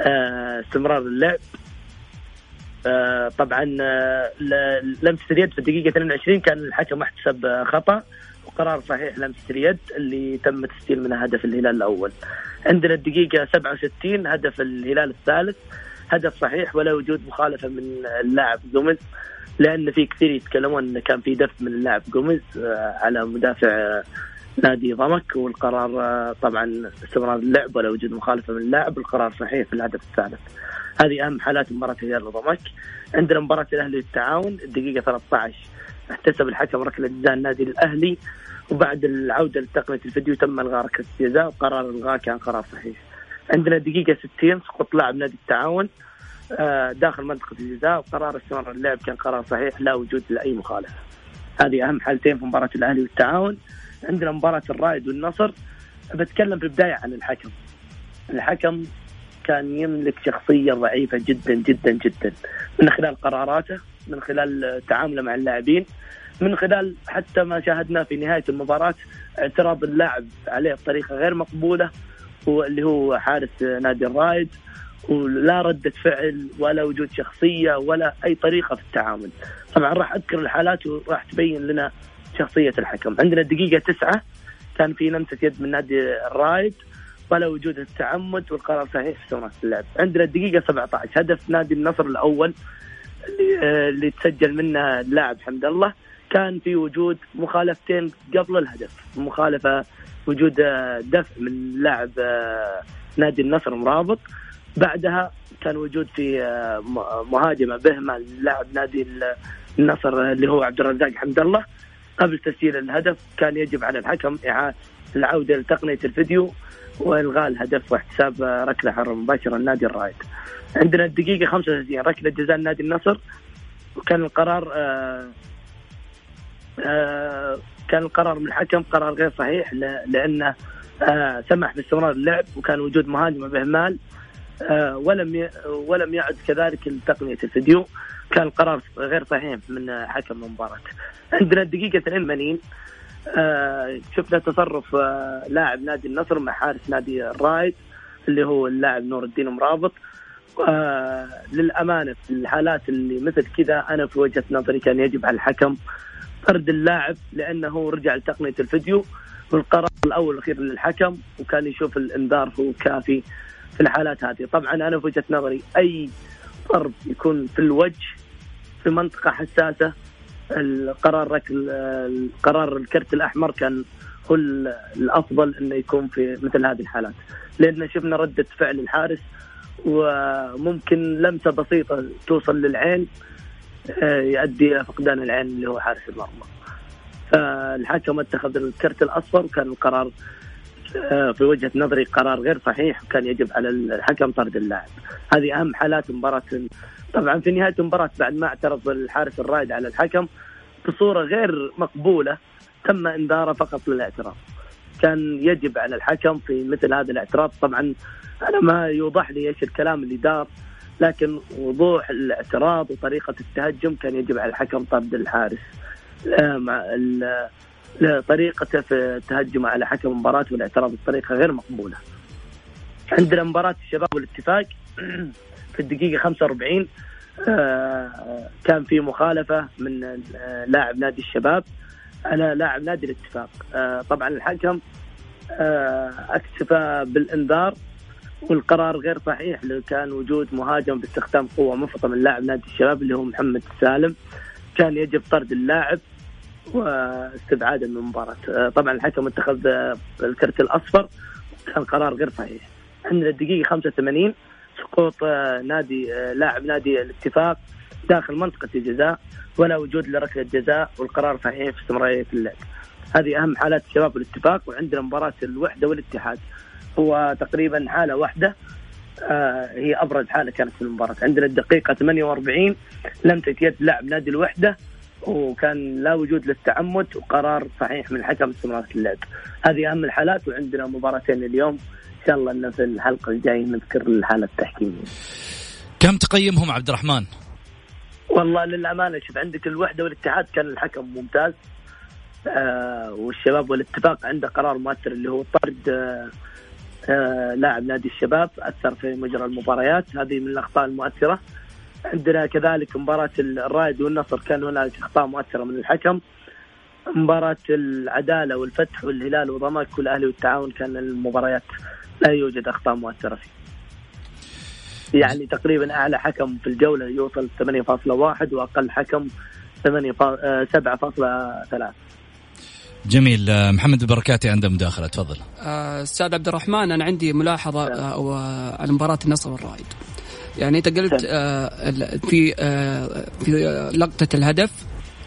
[0.00, 1.38] آه، استمرار اللعب
[3.38, 3.64] طبعا
[5.02, 8.02] لمسة اليد في الدقيقة 22 كان الحكم احتسب خطأ
[8.46, 12.12] وقرار صحيح لمسة اليد اللي تم تسجيل منها هدف الهلال الأول.
[12.66, 15.56] عندنا الدقيقة 67 هدف الهلال الثالث
[16.10, 18.96] هدف صحيح ولا وجود مخالفة من اللاعب جوميز
[19.58, 22.40] لأن في كثير يتكلمون انه كان في دف من اللاعب جوميز
[23.02, 24.02] على مدافع
[24.62, 25.90] نادي ضمك والقرار
[26.42, 30.40] طبعا استمرار اللعب ولا وجود مخالفة من اللاعب القرار صحيح في الهدف الثالث.
[31.00, 32.58] هذه أهم حالات مباراة الهلال وضمك.
[33.14, 35.54] عندنا مباراة الأهلي والتعاون الدقيقة 13
[36.10, 38.18] احتسب الحكم ركلة جزاء النادي الأهلي
[38.70, 42.96] وبعد العودة لتقنية الفيديو تم إلغاء ركلة الجزاء وقرار إلغاء كان قرار صحيح.
[43.54, 45.88] عندنا الدقيقه 60 سقوط لاعب نادي التعاون
[46.52, 50.94] آه، داخل منطقة الجزاء وقرار استمرار اللعب كان قرار صحيح لا وجود لأي مخالفة.
[51.60, 53.58] هذه أهم حالتين في مباراة الأهلي والتعاون.
[54.04, 55.50] عندنا مباراة الرائد والنصر
[56.14, 57.50] بتكلم في البداية عن الحكم
[58.30, 58.84] الحكم
[59.48, 62.32] كان يملك شخصية ضعيفة جدا جدا جدا.
[62.82, 65.86] من خلال قراراته من خلال تعامله مع اللاعبين
[66.40, 68.94] من خلال حتى ما شاهدناه في نهاية المباراة
[69.38, 71.90] اعتراض اللاعب عليه بطريقة غير مقبولة
[72.46, 74.48] واللي هو حارس نادي الرائد
[75.08, 79.30] ولا ردة فعل ولا وجود شخصية ولا أي طريقة في التعامل.
[79.74, 81.90] طبعا راح أذكر الحالات وراح تبين لنا
[82.38, 83.16] شخصية الحكم.
[83.18, 84.22] عندنا الدقيقه تسعة
[84.78, 86.74] كان في لمسه يد من نادي الرايد
[87.30, 89.84] ولا وجود التعمد والقرار صحيح في سنة اللعب.
[89.98, 92.54] عندنا الدقيقة 17 هدف نادي النصر الأول
[93.28, 95.92] اللي, آه، اللي تسجل منه اللاعب حمد الله.
[96.30, 98.90] كان في وجود مخالفتين قبل الهدف.
[99.16, 99.84] مخالفة
[100.26, 102.82] وجود آه، دفع من لاعب آه،
[103.16, 104.18] نادي النصر مرابط.
[104.76, 106.40] بعدها كان وجود في
[107.32, 109.06] مهاجمة بهمة لاعب نادي
[109.78, 111.64] النصر اللي هو عبد الرزاق حمد الله.
[112.18, 114.38] قبل تسجيل الهدف كان يجب على الحكم
[115.16, 116.52] إعادة العودة لتقنية الفيديو
[117.00, 120.14] وإلغاء الهدف واحتساب ركلة حرة مباشرة لنادي الرائد.
[120.76, 123.18] عندنا الدقيقة 35 ركلة جزاء نادي النصر
[123.96, 125.26] وكان القرار آه
[126.86, 129.72] آه كان القرار من الحكم قرار غير صحيح
[130.06, 130.54] لأنه
[131.02, 133.98] آه سمح باستمرار اللعب وكان وجود مهاجمه بإهمال
[134.94, 137.86] ولم ولم يعد كذلك لتقنية الفيديو
[138.30, 140.78] كان القرار غير صحيح من حكم المباراة.
[141.32, 142.58] عندنا الدقيقة 82 آه
[144.16, 147.74] شفنا تصرف آه لاعب نادي النصر مع حارس نادي الرايد
[148.28, 149.92] اللي هو اللاعب نور الدين مرابط.
[150.68, 155.76] آه للأمانة في الحالات اللي مثل كذا أنا في وجهة نظري كان يجب على الحكم
[156.46, 159.04] طرد اللاعب لأنه رجع لتقنية الفيديو
[159.52, 163.22] والقرار الأول والأخير للحكم وكان يشوف الإنذار هو كافي
[163.74, 164.44] في الحالات هذه.
[164.52, 166.10] طبعا أنا في وجهة نظري أي
[166.72, 168.06] ضرب يكون في الوجه
[168.82, 169.92] في منطقة حساسة
[170.50, 173.84] القرار القرار الكرت الأحمر كان
[174.30, 174.34] هو
[174.96, 177.12] الأفضل إنه يكون في مثل هذه الحالات.
[177.58, 179.18] لأن شفنا ردة فعل الحارس
[179.84, 183.06] وممكن لمسة بسيطة توصل للعين
[184.02, 186.44] آه، يؤدي إلى فقدان العين اللي هو حارس المرمى.
[187.32, 190.10] فالحكم اتخذ الكرت الأصفر وكان القرار
[190.96, 194.88] آه، في وجهة نظري قرار غير صحيح وكان يجب على الحكم طرد اللاعب.
[195.34, 196.42] هذه أهم حالات مباراة
[197.14, 200.26] طبعا في نهاية المباراة بعد ما اعترض الحارس الرائد على الحكم
[200.88, 202.38] بصورة غير مقبولة
[202.84, 204.36] تم إنذاره فقط للاعتراض.
[205.02, 207.52] كان يجب على الحكم في مثل هذا الاعتراض.
[207.62, 207.94] طبعا
[208.48, 210.46] أنا ما يوضح لي إيش الكلام اللي دار
[211.00, 215.58] لكن وضوح الاعتراض وطريقة التهجم كان يجب على الحكم طرد الحارس.
[216.38, 216.84] مع
[218.28, 221.96] طريقته في التهجم على حكم المباراة والاعتراض بطريقة غير مقبولة.
[223.12, 224.66] عندنا مباراة الشباب والاتفاق
[225.78, 226.88] في الدقيقة 45
[227.48, 228.10] آه،
[228.64, 231.64] كان في مخالفة من آه، لاعب نادي الشباب.
[232.24, 233.48] على لاعب نادي الاتفاق.
[233.74, 234.80] آه، طبعا الحكم
[236.30, 237.74] اكتفى بالإنذار
[238.42, 243.14] والقرار غير صحيح لو كان وجود مهاجم باستخدام قوة مفرطة من لاعب نادي الشباب اللي
[243.16, 244.14] هو محمد السالم
[244.76, 245.98] كان يجب طرد اللاعب
[246.74, 248.68] واستبعاده من المباراة.
[248.68, 249.66] طبعا الحكم اتخذ
[250.22, 251.08] الكرت الأصفر
[251.74, 252.62] كان قرار غير صحيح.
[253.04, 254.34] عندنا الدقيقة 85
[254.78, 257.58] سقوط آه، نادي لاعب نادي الاتفاق
[258.08, 259.18] داخل منطقة الجزاء
[259.58, 262.54] ولا وجود لركلة جزاء والقرار صحيح في استمرارية اللعب.
[263.16, 266.38] هذه أهم حالات الشباب والاتفاق وعندنا مباراة الوحدة والاتحاد.
[266.98, 268.54] هو تقريبا حالة واحدة
[269.74, 271.16] هي أبرز حالة كانت في المباراة.
[271.22, 272.76] عندنا الدقيقة 48
[273.24, 274.76] لمسة يد لاعب نادي الوحدة
[275.22, 279.16] وكان لا وجود للتعمد وقرار صحيح من حكم استمرار اللعب.
[279.62, 281.78] هذه أهم الحالات وعندنا مباراتين اليوم
[282.26, 285.04] شاء الله إنه في الحلقة الجاية نذكر الحالة التحكيمية.
[286.00, 287.24] كم تقيمهم عبد الرحمن؟
[288.28, 291.52] والله للأمانة شوف عندك الوحدة والاتحاد كان الحكم ممتاز.
[292.46, 296.28] آه والشباب والاتفاق عنده قرار مؤثر اللي هو طرد آه
[297.08, 300.16] آه لاعب نادي الشباب أثر في مجرى المباريات.
[300.16, 301.40] هذه من الأخطاء المؤثرة.
[302.04, 306.20] عندنا كذلك مباراة الرائد والنصر كان هناك أخطاء مؤثرة من الحكم.
[307.16, 311.62] مباراة العدالة والفتح والهلال وضمك والأهلي والتعاون كان المباريات
[312.20, 313.48] لا يوجد أخطاء مؤثرة فيه.
[315.14, 319.28] يعني تقريبا أعلى حكم في الجولة يوصل 8.1 وأقل حكم
[319.84, 321.94] 7.3
[323.06, 323.50] جميل.
[323.50, 325.36] آه، محمد البركاتي عنده مداخلة تفضل.
[325.60, 329.86] آه، أستاذ عبد الرحمن أنا عندي ملاحظة آه، على مباراة النصر والرائد.
[330.58, 333.52] يعني أنت قلت آه في آه في
[333.94, 334.70] لقطة الهدف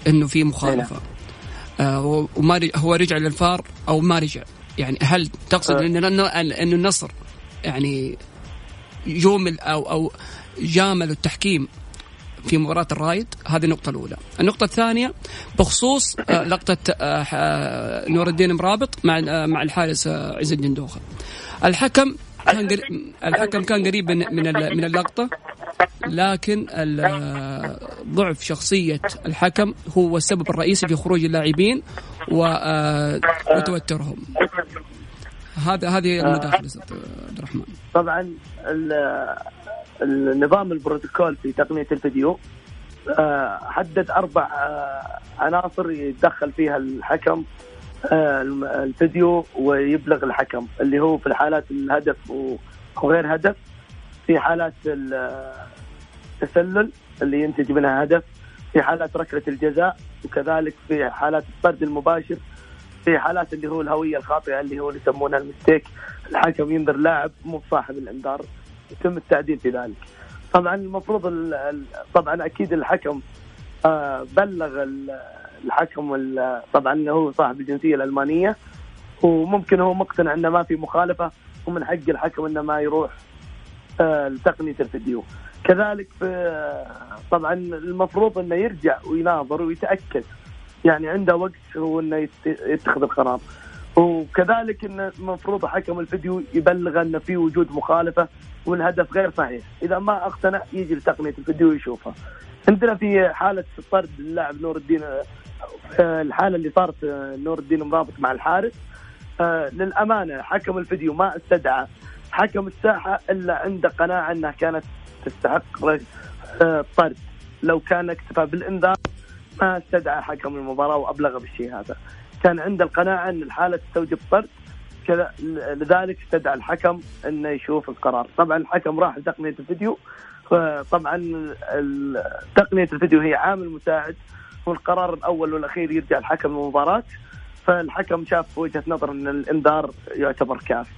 [0.08, 0.96] إنه في مخالفة.
[1.80, 4.44] آه وما هو رجع للفار أو ما رجع.
[4.78, 5.86] يعني هل تقصد آه.
[5.86, 7.12] انه انه النصر
[7.64, 8.18] يعني
[9.08, 10.12] جومل أو أو
[10.60, 11.68] جاملوا التحكيم
[12.46, 14.18] في مباراة الرايد هذه النقطة الأولى.
[14.40, 15.14] النقطة الثانية
[15.60, 21.02] بخصوص آه، لقطة آه، نور الدين مرابط مع مع الحارس عز الدين دوخة.
[21.66, 22.68] الحكم كان
[23.24, 24.26] الحكم كان قريب من
[24.78, 25.30] من اللقطة
[26.08, 26.66] لكن
[28.08, 31.84] ضعف شخصية الحكم هو السبب الرئيسي في خروج اللاعبين
[32.32, 33.20] آه،
[33.56, 34.18] وتوترهم.
[35.68, 36.70] هذا هذه المداخلة
[37.30, 37.64] عبد الرحمن.
[37.94, 38.34] طبعا
[40.02, 42.40] النظام البروتوكول في تقنية الفيديو
[43.20, 47.44] آه، حدد أربع آه، عناصر يتدخل فيها الحكم.
[48.12, 50.68] الفيديو ويبلغ الحكم.
[50.82, 52.18] اللي هو في الحالات الهدف
[53.04, 53.56] وغير هدف
[54.28, 58.24] في حالات التسلل اللي ينتج منها هدف
[58.74, 62.38] في حالات ركلة الجزاء وكذلك في حالات الطرد المباشر
[63.06, 65.88] في حالات اللي هو الهوية الخاطئة اللي هو اللي يسمونها المستيك.
[66.30, 68.42] الحكم ينذر لاعب مو صاحب الانذار
[68.92, 69.96] يتم التعديل في ذلك.
[70.54, 71.54] طبعا المفروض
[72.14, 73.22] طبعا أكيد الحكم
[73.86, 74.86] آه، بلغ
[75.66, 76.36] الحكم
[76.74, 78.56] طبعا هو صاحب الجنسية الألمانية.
[79.22, 81.32] وممكن هو مقتنع إنه ما في مخالفة
[81.66, 83.12] ومن حق الحكم إنه ما يروح
[84.02, 85.24] آه، لتقنية الفيديو.
[85.64, 90.24] كذلك في آه، طبعا المفروض إنه يرجع ويناظر ويتأكد.
[90.86, 93.40] يعني عنده وقت هو إنه يتخذ القرار.
[93.96, 98.28] وكذلك انه المفروض حكم الفيديو يبلغ إنه في وجود مخالفة
[98.66, 99.62] والهدف غير صحيح.
[99.84, 102.14] إذا ما أقتنع يجي لتقنية الفيديو ويشوفها
[102.68, 105.02] عندنا في حالة طرد اللاعب نور الدين
[106.00, 108.74] آه، الحالة اللي صارت آه، نور الدين مرابط مع الحارس.
[109.42, 111.88] آه، للأمانة حكم الفيديو ما استدعى.
[112.32, 114.84] حكم الساحة إلا عنده قناعة إنها كانت
[115.26, 115.64] تستحق
[116.98, 117.18] طرد.
[117.64, 118.96] لو كان اكتفى بالإنذار
[119.62, 121.96] ما استدعى حكم المباراة وأبلغ بالشيء هذا.
[122.44, 124.50] كان عنده القناعة إن الحالة تستوجب طرد.
[125.50, 128.28] لذلك استدعى الحكم إنه يشوف القرار.
[128.38, 129.98] طبعا الحكم راح لتقنيه الفيديو.
[130.92, 131.18] طبعا
[132.56, 134.16] تقنية الفيديو هي عامل مساعد
[134.66, 137.04] والقرار الأول والأخير يرجع لحكم المباراه
[137.68, 140.92] فالحكم شاف وجهة نظر إن الإنذار يعتبر كافي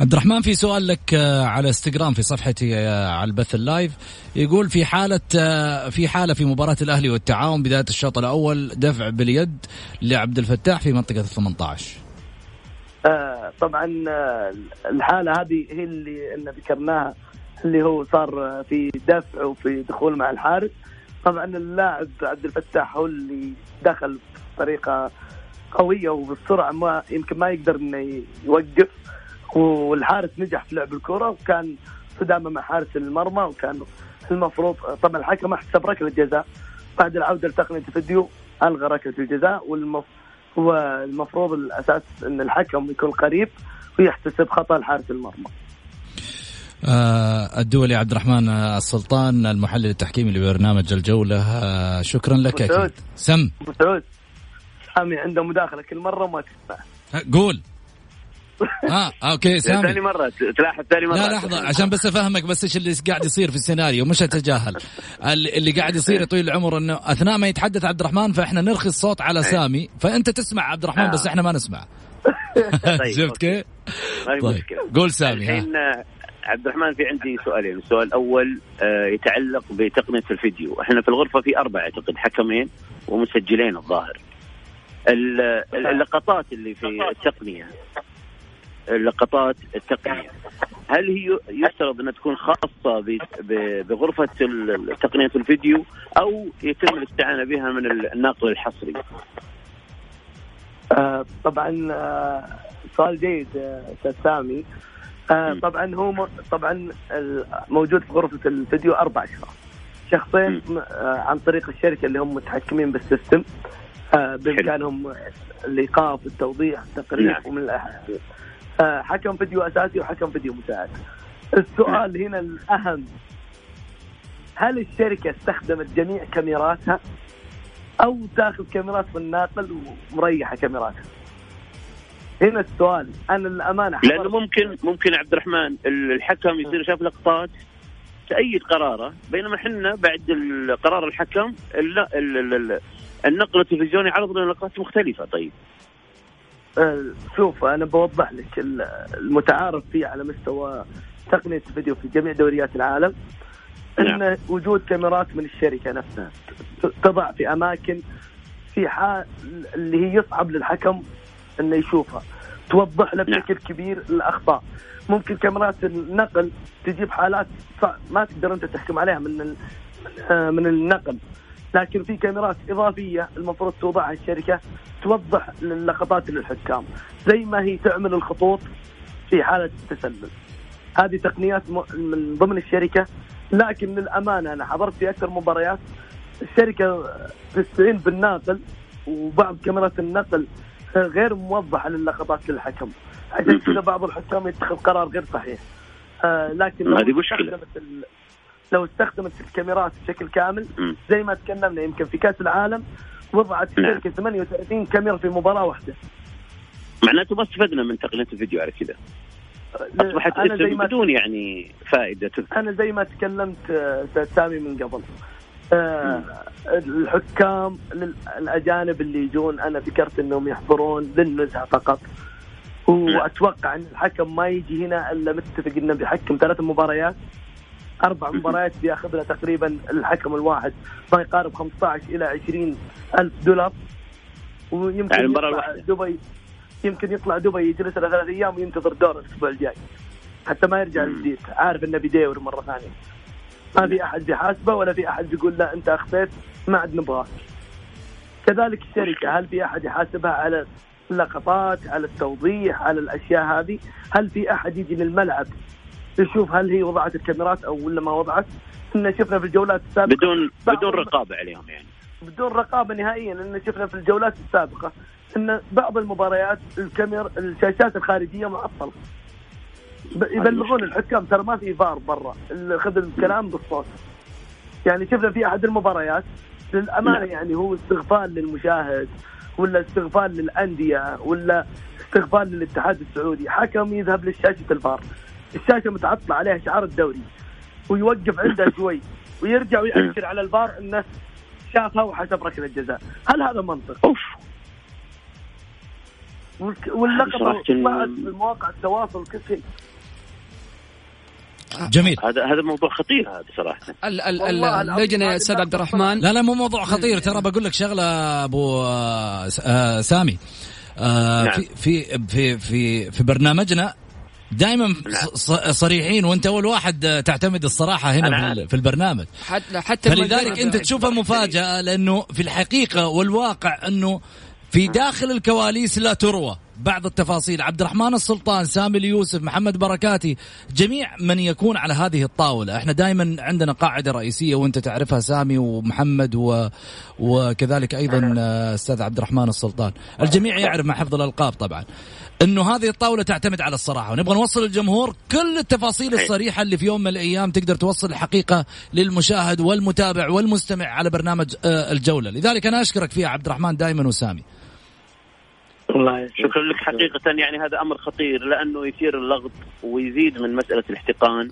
[0.00, 3.92] عبد الرحمن في سؤال لك آه، على إنستغرام في صفحتي آه، على البث ال live.
[4.36, 9.66] يقول في حالة آه، في حالة في مباراة الأهلي والتعاون بداية الشوط الأول دفع باليد
[10.02, 11.96] لعبد الفتاح في منطقة ال 18
[13.06, 13.84] آه طبعا
[14.90, 17.14] الحالة هذه هي اللي ذكرناها
[17.64, 20.70] اللي هو صار في دفع وفي دخول مع الحارس.
[21.24, 23.52] طبعا اللاعب عبد الفتاح هو اللي
[23.84, 24.18] دخل
[24.56, 25.10] بطريقة
[25.72, 28.88] قوية وبالسرعه ما يمكن ما يقدر إنه يوقف.
[29.56, 31.76] والحارس نجح في لعب الكرة وكان
[32.20, 33.80] صدامة مع حارس المرمى وكان
[34.30, 36.46] المفروض طبعا الحكم احتسب ركلة جزاء
[36.98, 38.28] بعد العودة لتقنية الفيديو
[38.62, 40.04] ألغى ركلة الجزاء والمف
[40.58, 43.48] هو المفروض الأساس إن الحكم يكون قريب
[43.98, 45.44] ويحتسب خطأ الحارس المرمى.
[46.84, 51.42] آه الدولي عبد الرحمن السلطان المحلل التحكيمي لبرنامج الجولة.
[51.42, 52.92] آه شكرا لك أكيد.
[53.16, 53.50] سم.
[53.78, 54.02] سعود
[54.96, 56.78] سامي عنده مداخلة كل مرة ما تسمع.
[57.32, 57.60] قول.
[58.90, 59.82] آه أوكي سامي.
[59.82, 61.16] ثاني مرة تلاحظ ثاني مرة.
[61.16, 64.76] لا لحظة عشان بس أفهمك بس إيش اللي قاعد يصير في السيناريو مش أتجاهل.
[65.24, 69.42] اللي قاعد يصير طويل العمر إنه أثناء ما يتحدث عبد الرحمن فإحنا نرخي الصوت على
[69.42, 71.84] سامي فأنت تسمع عبد الرحمن بس إحنا ما نسمع.
[72.84, 73.64] طيب، شفت كيف؟
[74.42, 74.62] طيب
[74.94, 75.72] قول سامي الحين
[76.48, 81.58] عبد الرحمن في عندي سؤالين، السؤال الأول آه، يتعلق بتقنية الفيديو، إحنا في الغرفة في
[81.58, 82.68] أربع أعتقد حكمين
[83.08, 84.18] ومسجلين الظاهر.
[85.74, 87.66] اللقطات اللي في التقنية.
[88.88, 90.30] اللقطات التقنية.
[90.88, 93.04] هل هي يفترض أنها تكون خاصة
[93.82, 94.24] بغرفة
[95.00, 95.84] تقنية الفيديو
[96.18, 98.92] أو يتم الاستعانة بها من الناقل الحصري؟
[100.92, 102.44] آه طبعا آه
[102.96, 104.64] سؤال جيد آه، أستاذ سامي.
[105.30, 106.88] آه طبعا هو طبعا
[107.68, 109.54] موجود في غرفة الفيديو أربع أشخاص.
[110.10, 113.42] شخصين آه عن طريق الشركة اللي هم متحكمين بالسيستم.
[114.14, 115.14] آه بإمكانهم
[115.64, 117.42] الايقاف التوضيح التقرير نعم.
[117.46, 117.70] ومن.
[118.80, 120.88] آه حكم فيديو أساسي وحكم فيديو مساعد.
[121.56, 122.22] السؤال نعم.
[122.22, 123.04] هنا الأهم.
[124.54, 127.00] هل الشركة استخدمت جميع كاميراتها؟
[128.00, 129.76] أو تاخذ كاميرات من الناقل
[130.12, 131.02] ومريحة كاميراتها؟
[132.42, 137.50] هنا السؤال أنا الامانه لأنه ممكن ممكن عبد الرحمن الحكم يصير شاف لقطات
[138.28, 140.22] تأيد قراره بينما إحنا بعد
[140.84, 141.54] قرار الحكم
[143.24, 145.24] النقل التلفزيوني عرض لنا لقطات مختلفة.
[145.24, 145.52] طيب.
[146.78, 147.04] أه،
[147.36, 148.58] شوف أنا بوضح لك
[149.14, 150.84] المتعارف فيه على مستوى
[151.32, 153.14] تقنية الفيديو في جميع دوريات العالم.
[153.98, 154.22] نعم.
[154.22, 156.30] ان وجود كاميرات من الشركة نفسها
[157.02, 158.00] تضع في أماكن
[158.74, 159.26] في حال
[159.74, 161.02] اللي هي يصعب للحكم
[161.60, 162.22] إنه يشوفها.
[162.70, 163.40] توضح له نعم.
[163.40, 164.62] بشكل كبير الاخطاء
[165.08, 166.50] ممكن كاميرات النقل
[166.84, 167.46] تجيب حالات
[168.10, 169.56] ما تقدر أنت تحكم عليها من
[170.30, 171.18] من النقل.
[171.74, 174.60] لكن في كاميرات إضافية المفروض توضعها الشركة
[175.02, 176.84] توضح اللقطات للحكام.
[177.26, 178.60] زي ما هي تعمل الخطوط
[179.30, 180.28] في حالة التسلل.
[180.94, 181.62] هذه تقنيات
[181.94, 183.06] من ضمن الشركة.
[183.52, 185.78] لكن للأمانة أنا حضرت في أكثر مباريات
[186.42, 187.10] الشركة
[187.54, 188.60] تستعين بالناقل
[189.06, 190.46] وبعض كاميرات النقل
[190.96, 192.90] غير موضحه للقطات للحكم.
[193.32, 195.58] عشان كذا بعض الحكام يتخذ قرار غير صحيح.
[196.24, 197.58] آه لكن هذه مشكلة.
[198.72, 200.66] لو استخدمت الكاميرات بشكل كامل
[201.10, 202.84] زي ما تكلمنا يمكن في كأس العالم
[203.32, 203.90] وضعت نعم.
[203.90, 205.94] الشركة 38 كاميرا في مباراة واحدة.
[207.04, 208.94] معناته ما استفدنا من تقنية الفيديو على كذا.
[210.00, 215.02] أصبحت أنا زي ما بدون يعني فائدة أنا زي ما تكلمت آه، سامي من قبل.
[216.66, 217.78] الحكام
[218.38, 222.00] الأجانب اللي يجون أنا ذكرت إنهم يحضرون للنزهة فقط.
[222.86, 227.14] وأتوقع إن الحكم ما يجي هنا إلا متفق إنه بيحكم ثلاث مباريات.
[228.04, 230.72] أربع مباريات بياخذ له تقريبا الحكم الواحد.
[231.12, 232.78] ما يقارب 15 إلى 20
[233.18, 233.72] ألف دولار.
[234.70, 236.18] ويمكن يعني يطلع دبي
[236.84, 239.74] يمكن يطلع دبي يجلس له ثلاث أيام وينتظر دور الأسبوع الجاي.
[240.46, 242.90] حتى ما يرجع جديد عارف إنه بيدور مرة ثانية.
[243.76, 246.28] ما في أحد بيحاسبه ولا في أحد بيقول لا أنت أخطيت
[246.68, 247.26] ما عاد نبغاك.
[248.46, 250.66] كذلك الشركة هل في أحد يحاسبها على
[251.10, 253.78] اللقطات على التوضيح على الأشياء هذه؟
[254.10, 255.46] هل في أحد يجي للملعب
[256.18, 258.46] يشوف هل هي وضعت الكاميرات أو ولا ما وضعت؟
[258.90, 261.86] إحنا شفنا في الجولات السابقة بدون بدون رقابة عليهم يعني.
[262.22, 264.92] بدون رقابة نهائيا لأن شفنا في الجولات السابقة
[265.36, 268.92] إن بعض المباريات الكاميرا الشاشات الخارجية معطلة.
[270.16, 272.34] يبلغون الحكام ترى ما في فار برا.
[272.78, 273.86] خذ الكلام بالصوت.
[274.86, 276.24] يعني شفنا في أحد المباريات
[276.74, 277.28] للأمانة نعم.
[277.28, 279.08] يعني هو استغفال للمشاهد
[279.58, 281.64] ولا استغفال للأندية ولا
[282.00, 283.50] استغفال للاتحاد السعودي.
[283.50, 285.00] حكم يذهب لشاشه الفار.
[285.54, 287.20] الشاشة متعطلة عليها شعار الدوري.
[287.88, 289.00] ويوقف عندها شوي
[289.42, 291.04] ويرجع ويأشر على الفار إنه
[291.74, 294.18] شافها وحسب ركلة الجزاء هل هذا منطق؟ أوف.
[296.88, 297.74] واللقطه طلعت في
[298.32, 299.62] مواقع التواصل كل شيء
[301.90, 302.16] جميل.
[302.24, 303.80] هذا هذا موضوع خطير هذا صراحة.
[304.82, 307.18] اللجنة يا أستاذ عبد الرحمن لا لا مو موضوع خطير.
[307.18, 308.02] ترى بقول لك شغلة
[308.44, 310.38] أبو آه، آه، سامي.
[310.98, 311.52] آه نعم.
[311.60, 313.94] في في في في في برنامجنا
[314.52, 315.26] دائما نعم.
[315.72, 318.52] صريحين وأنت أول واحد تعتمد الصراحة هنا في.
[318.52, 319.24] ال- البرنامج.
[319.46, 324.20] حتى حتى فلذلك أنت تشوفها مفاجأة لأنه في الحقيقة والواقع أنه
[324.70, 326.56] في داخل الكواليس لا تروى.
[326.78, 327.62] بعض التفاصيل.
[327.62, 330.36] عبد الرحمن السلطان سامي اليوسف محمد بركاتي
[330.76, 332.76] جميع من يكون على هذه الطاولة.
[332.76, 336.68] إحنا دائما عندنا قاعدة رئيسية وأنت تعرفها سامي ومحمد و...
[337.18, 339.92] وكذلك أيضا آه، أستاذ عبد الرحمن السلطان.
[340.20, 341.84] الجميع يعرف مع حفظ الألقاب طبعا.
[342.42, 344.12] إنه هذه الطاولة تعتمد على الصراحة.
[344.12, 348.64] ونبغى نوصل للجمهور كل التفاصيل الصريحة اللي في يوم من الأيام تقدر توصل الحقيقة
[348.94, 352.30] للمشاهد والمتابع والمستمع على برنامج آه، الجولة.
[352.30, 354.42] لذلك أنا أشكرك فيها عبد الرحمن دائما وسامي.
[355.96, 356.50] الله يسلمك.
[356.50, 356.76] شكرا لك.
[356.76, 359.50] حقيقة يعني هذا أمر خطير لأنه يثير اللغط
[359.82, 361.48] ويزيد من مسألة الاحتقان.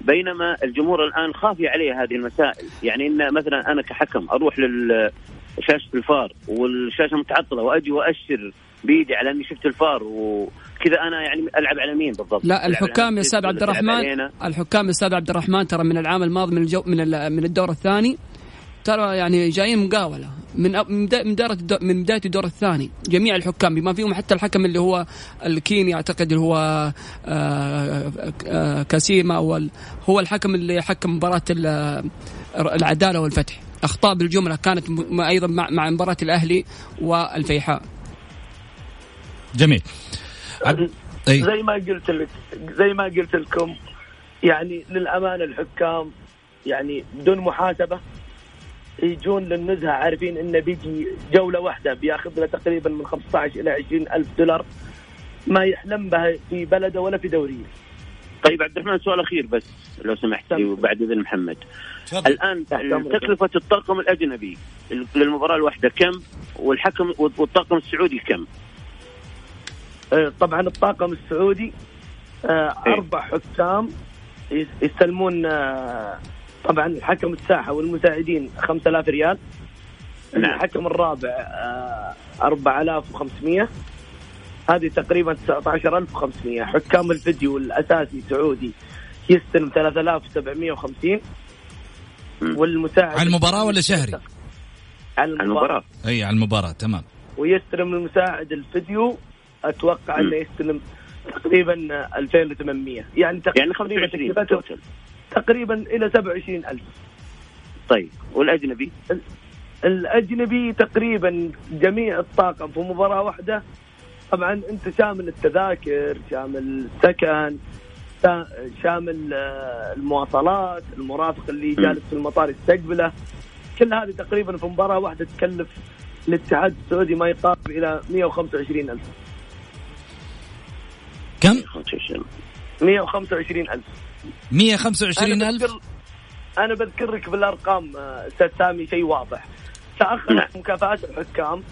[0.00, 2.66] بينما الجمهور الآن خافي عليه هذه المسائل.
[2.82, 8.52] يعني إن مثلا أنا كحكم أروح لشاشة الفار والشاشة متعطلة وأجي وأشر
[8.84, 13.20] بيدي على أني شفت الفار وكذا أنا يعني ألعب على مين بالضبط؟ لا الحكام يا
[13.20, 17.00] أستاذ عبد الرحمن؟ الحكام يا أستاذ عبد الرحمن ترى من العام الماضي من الجو من
[17.00, 18.16] ال- من الدور الثاني.
[18.84, 20.28] ترى يعني جايين مقاولة.
[20.56, 24.64] من من من دارة الدو- من بداية الدور الثاني جميع الحكام بما فيهم حتى الحكم
[24.64, 25.06] اللي هو
[25.46, 26.56] الكيني أعتقد اللي هو
[27.26, 28.12] آه،
[28.46, 29.70] آه، كاسيما هو ال-
[30.08, 32.10] هو الحكم اللي حكم مباراة ال-
[32.56, 34.84] العدالة والفتح أخطاء بالجملة كانت
[35.20, 36.64] أيضا مع مع مباراة الأهلي
[37.00, 37.82] والفيحاء
[39.54, 39.82] جميل.
[41.28, 41.42] أي.
[41.42, 42.28] زي ما قلت لك
[42.78, 43.74] زي ما قلت لكم
[44.42, 46.10] يعني للأمانة الحكام
[46.66, 48.00] يعني بدون محاسبة
[49.02, 54.28] يجون للنزهة عارفين انه بيجي جولة واحدة بياخذ له تقريبا من 15 إلى 20 ألف
[54.38, 54.64] دولار
[55.46, 57.64] ما يحلم بها في بلده ولا في دوريه
[58.44, 59.62] طيب عبد الرحمن سؤال أخير بس
[60.04, 60.64] لو سمحت تفضل.
[60.64, 61.56] وبعد إذن محمد
[62.26, 63.12] الآن تحت أمرك.
[63.22, 64.58] تكلفة الطاقم الأجنبي
[65.16, 66.12] للمباراة الواحدة كم
[66.56, 68.46] والحكم والطاقم السعودي كم؟
[70.12, 71.72] آه، طبعا الطاقم السعودي
[72.44, 72.92] آه، إيه.
[72.94, 73.88] أربع حكام
[74.50, 76.18] يس- يستلمون آه،
[76.68, 79.38] طبعا الحكم الساحة والمساعدين 5000 ريال
[80.36, 80.54] نعم.
[80.54, 83.68] الحكم الرابع آه، 4500
[84.70, 88.72] هذه تقريبا 19500 حكام الفيديو الأساسي سعودي
[89.30, 91.20] يستلم 3750
[92.42, 92.58] مم.
[92.58, 94.12] والمساعد على المباراة ولا شهري؟
[95.18, 97.02] على المباراة المباراة أي على المباراة تمام
[97.36, 99.18] ويستلم المساعد الفيديو
[99.64, 100.20] أتوقع.
[100.20, 100.80] إنه يستلم
[101.34, 101.74] تقريبا
[102.18, 104.78] 2800 يعني تقريبا يعني 25 تكلفته توتل
[105.30, 106.80] تقريبا إلى 27000
[107.88, 108.92] طيب والأجنبي؟
[109.84, 113.62] الأجنبي تقريبا جميع الطاقم في مباراة واحدة
[114.32, 117.56] طبعا أنت شامل التذاكر شامل السكن
[118.22, 118.46] شا-
[118.82, 123.12] شامل آه، المواصلات المرافق اللي جالس في المطار يستقبله.
[123.78, 125.68] كل هذه تقريبا في مباراة واحدة تكلف
[126.28, 129.02] الاتحاد السعودي ما يقارب إلى 125 ألف.
[131.40, 131.56] كم؟
[132.82, 133.84] 125 ألف.
[134.52, 135.62] 125 ألف.
[135.62, 135.80] بذكر-
[136.58, 139.44] أنا بذكرك بالأرقام آه، أستاذ سامي شيء واضح.
[139.98, 140.48] تاخرت نعم.
[140.54, 141.62] مكافآت الحكام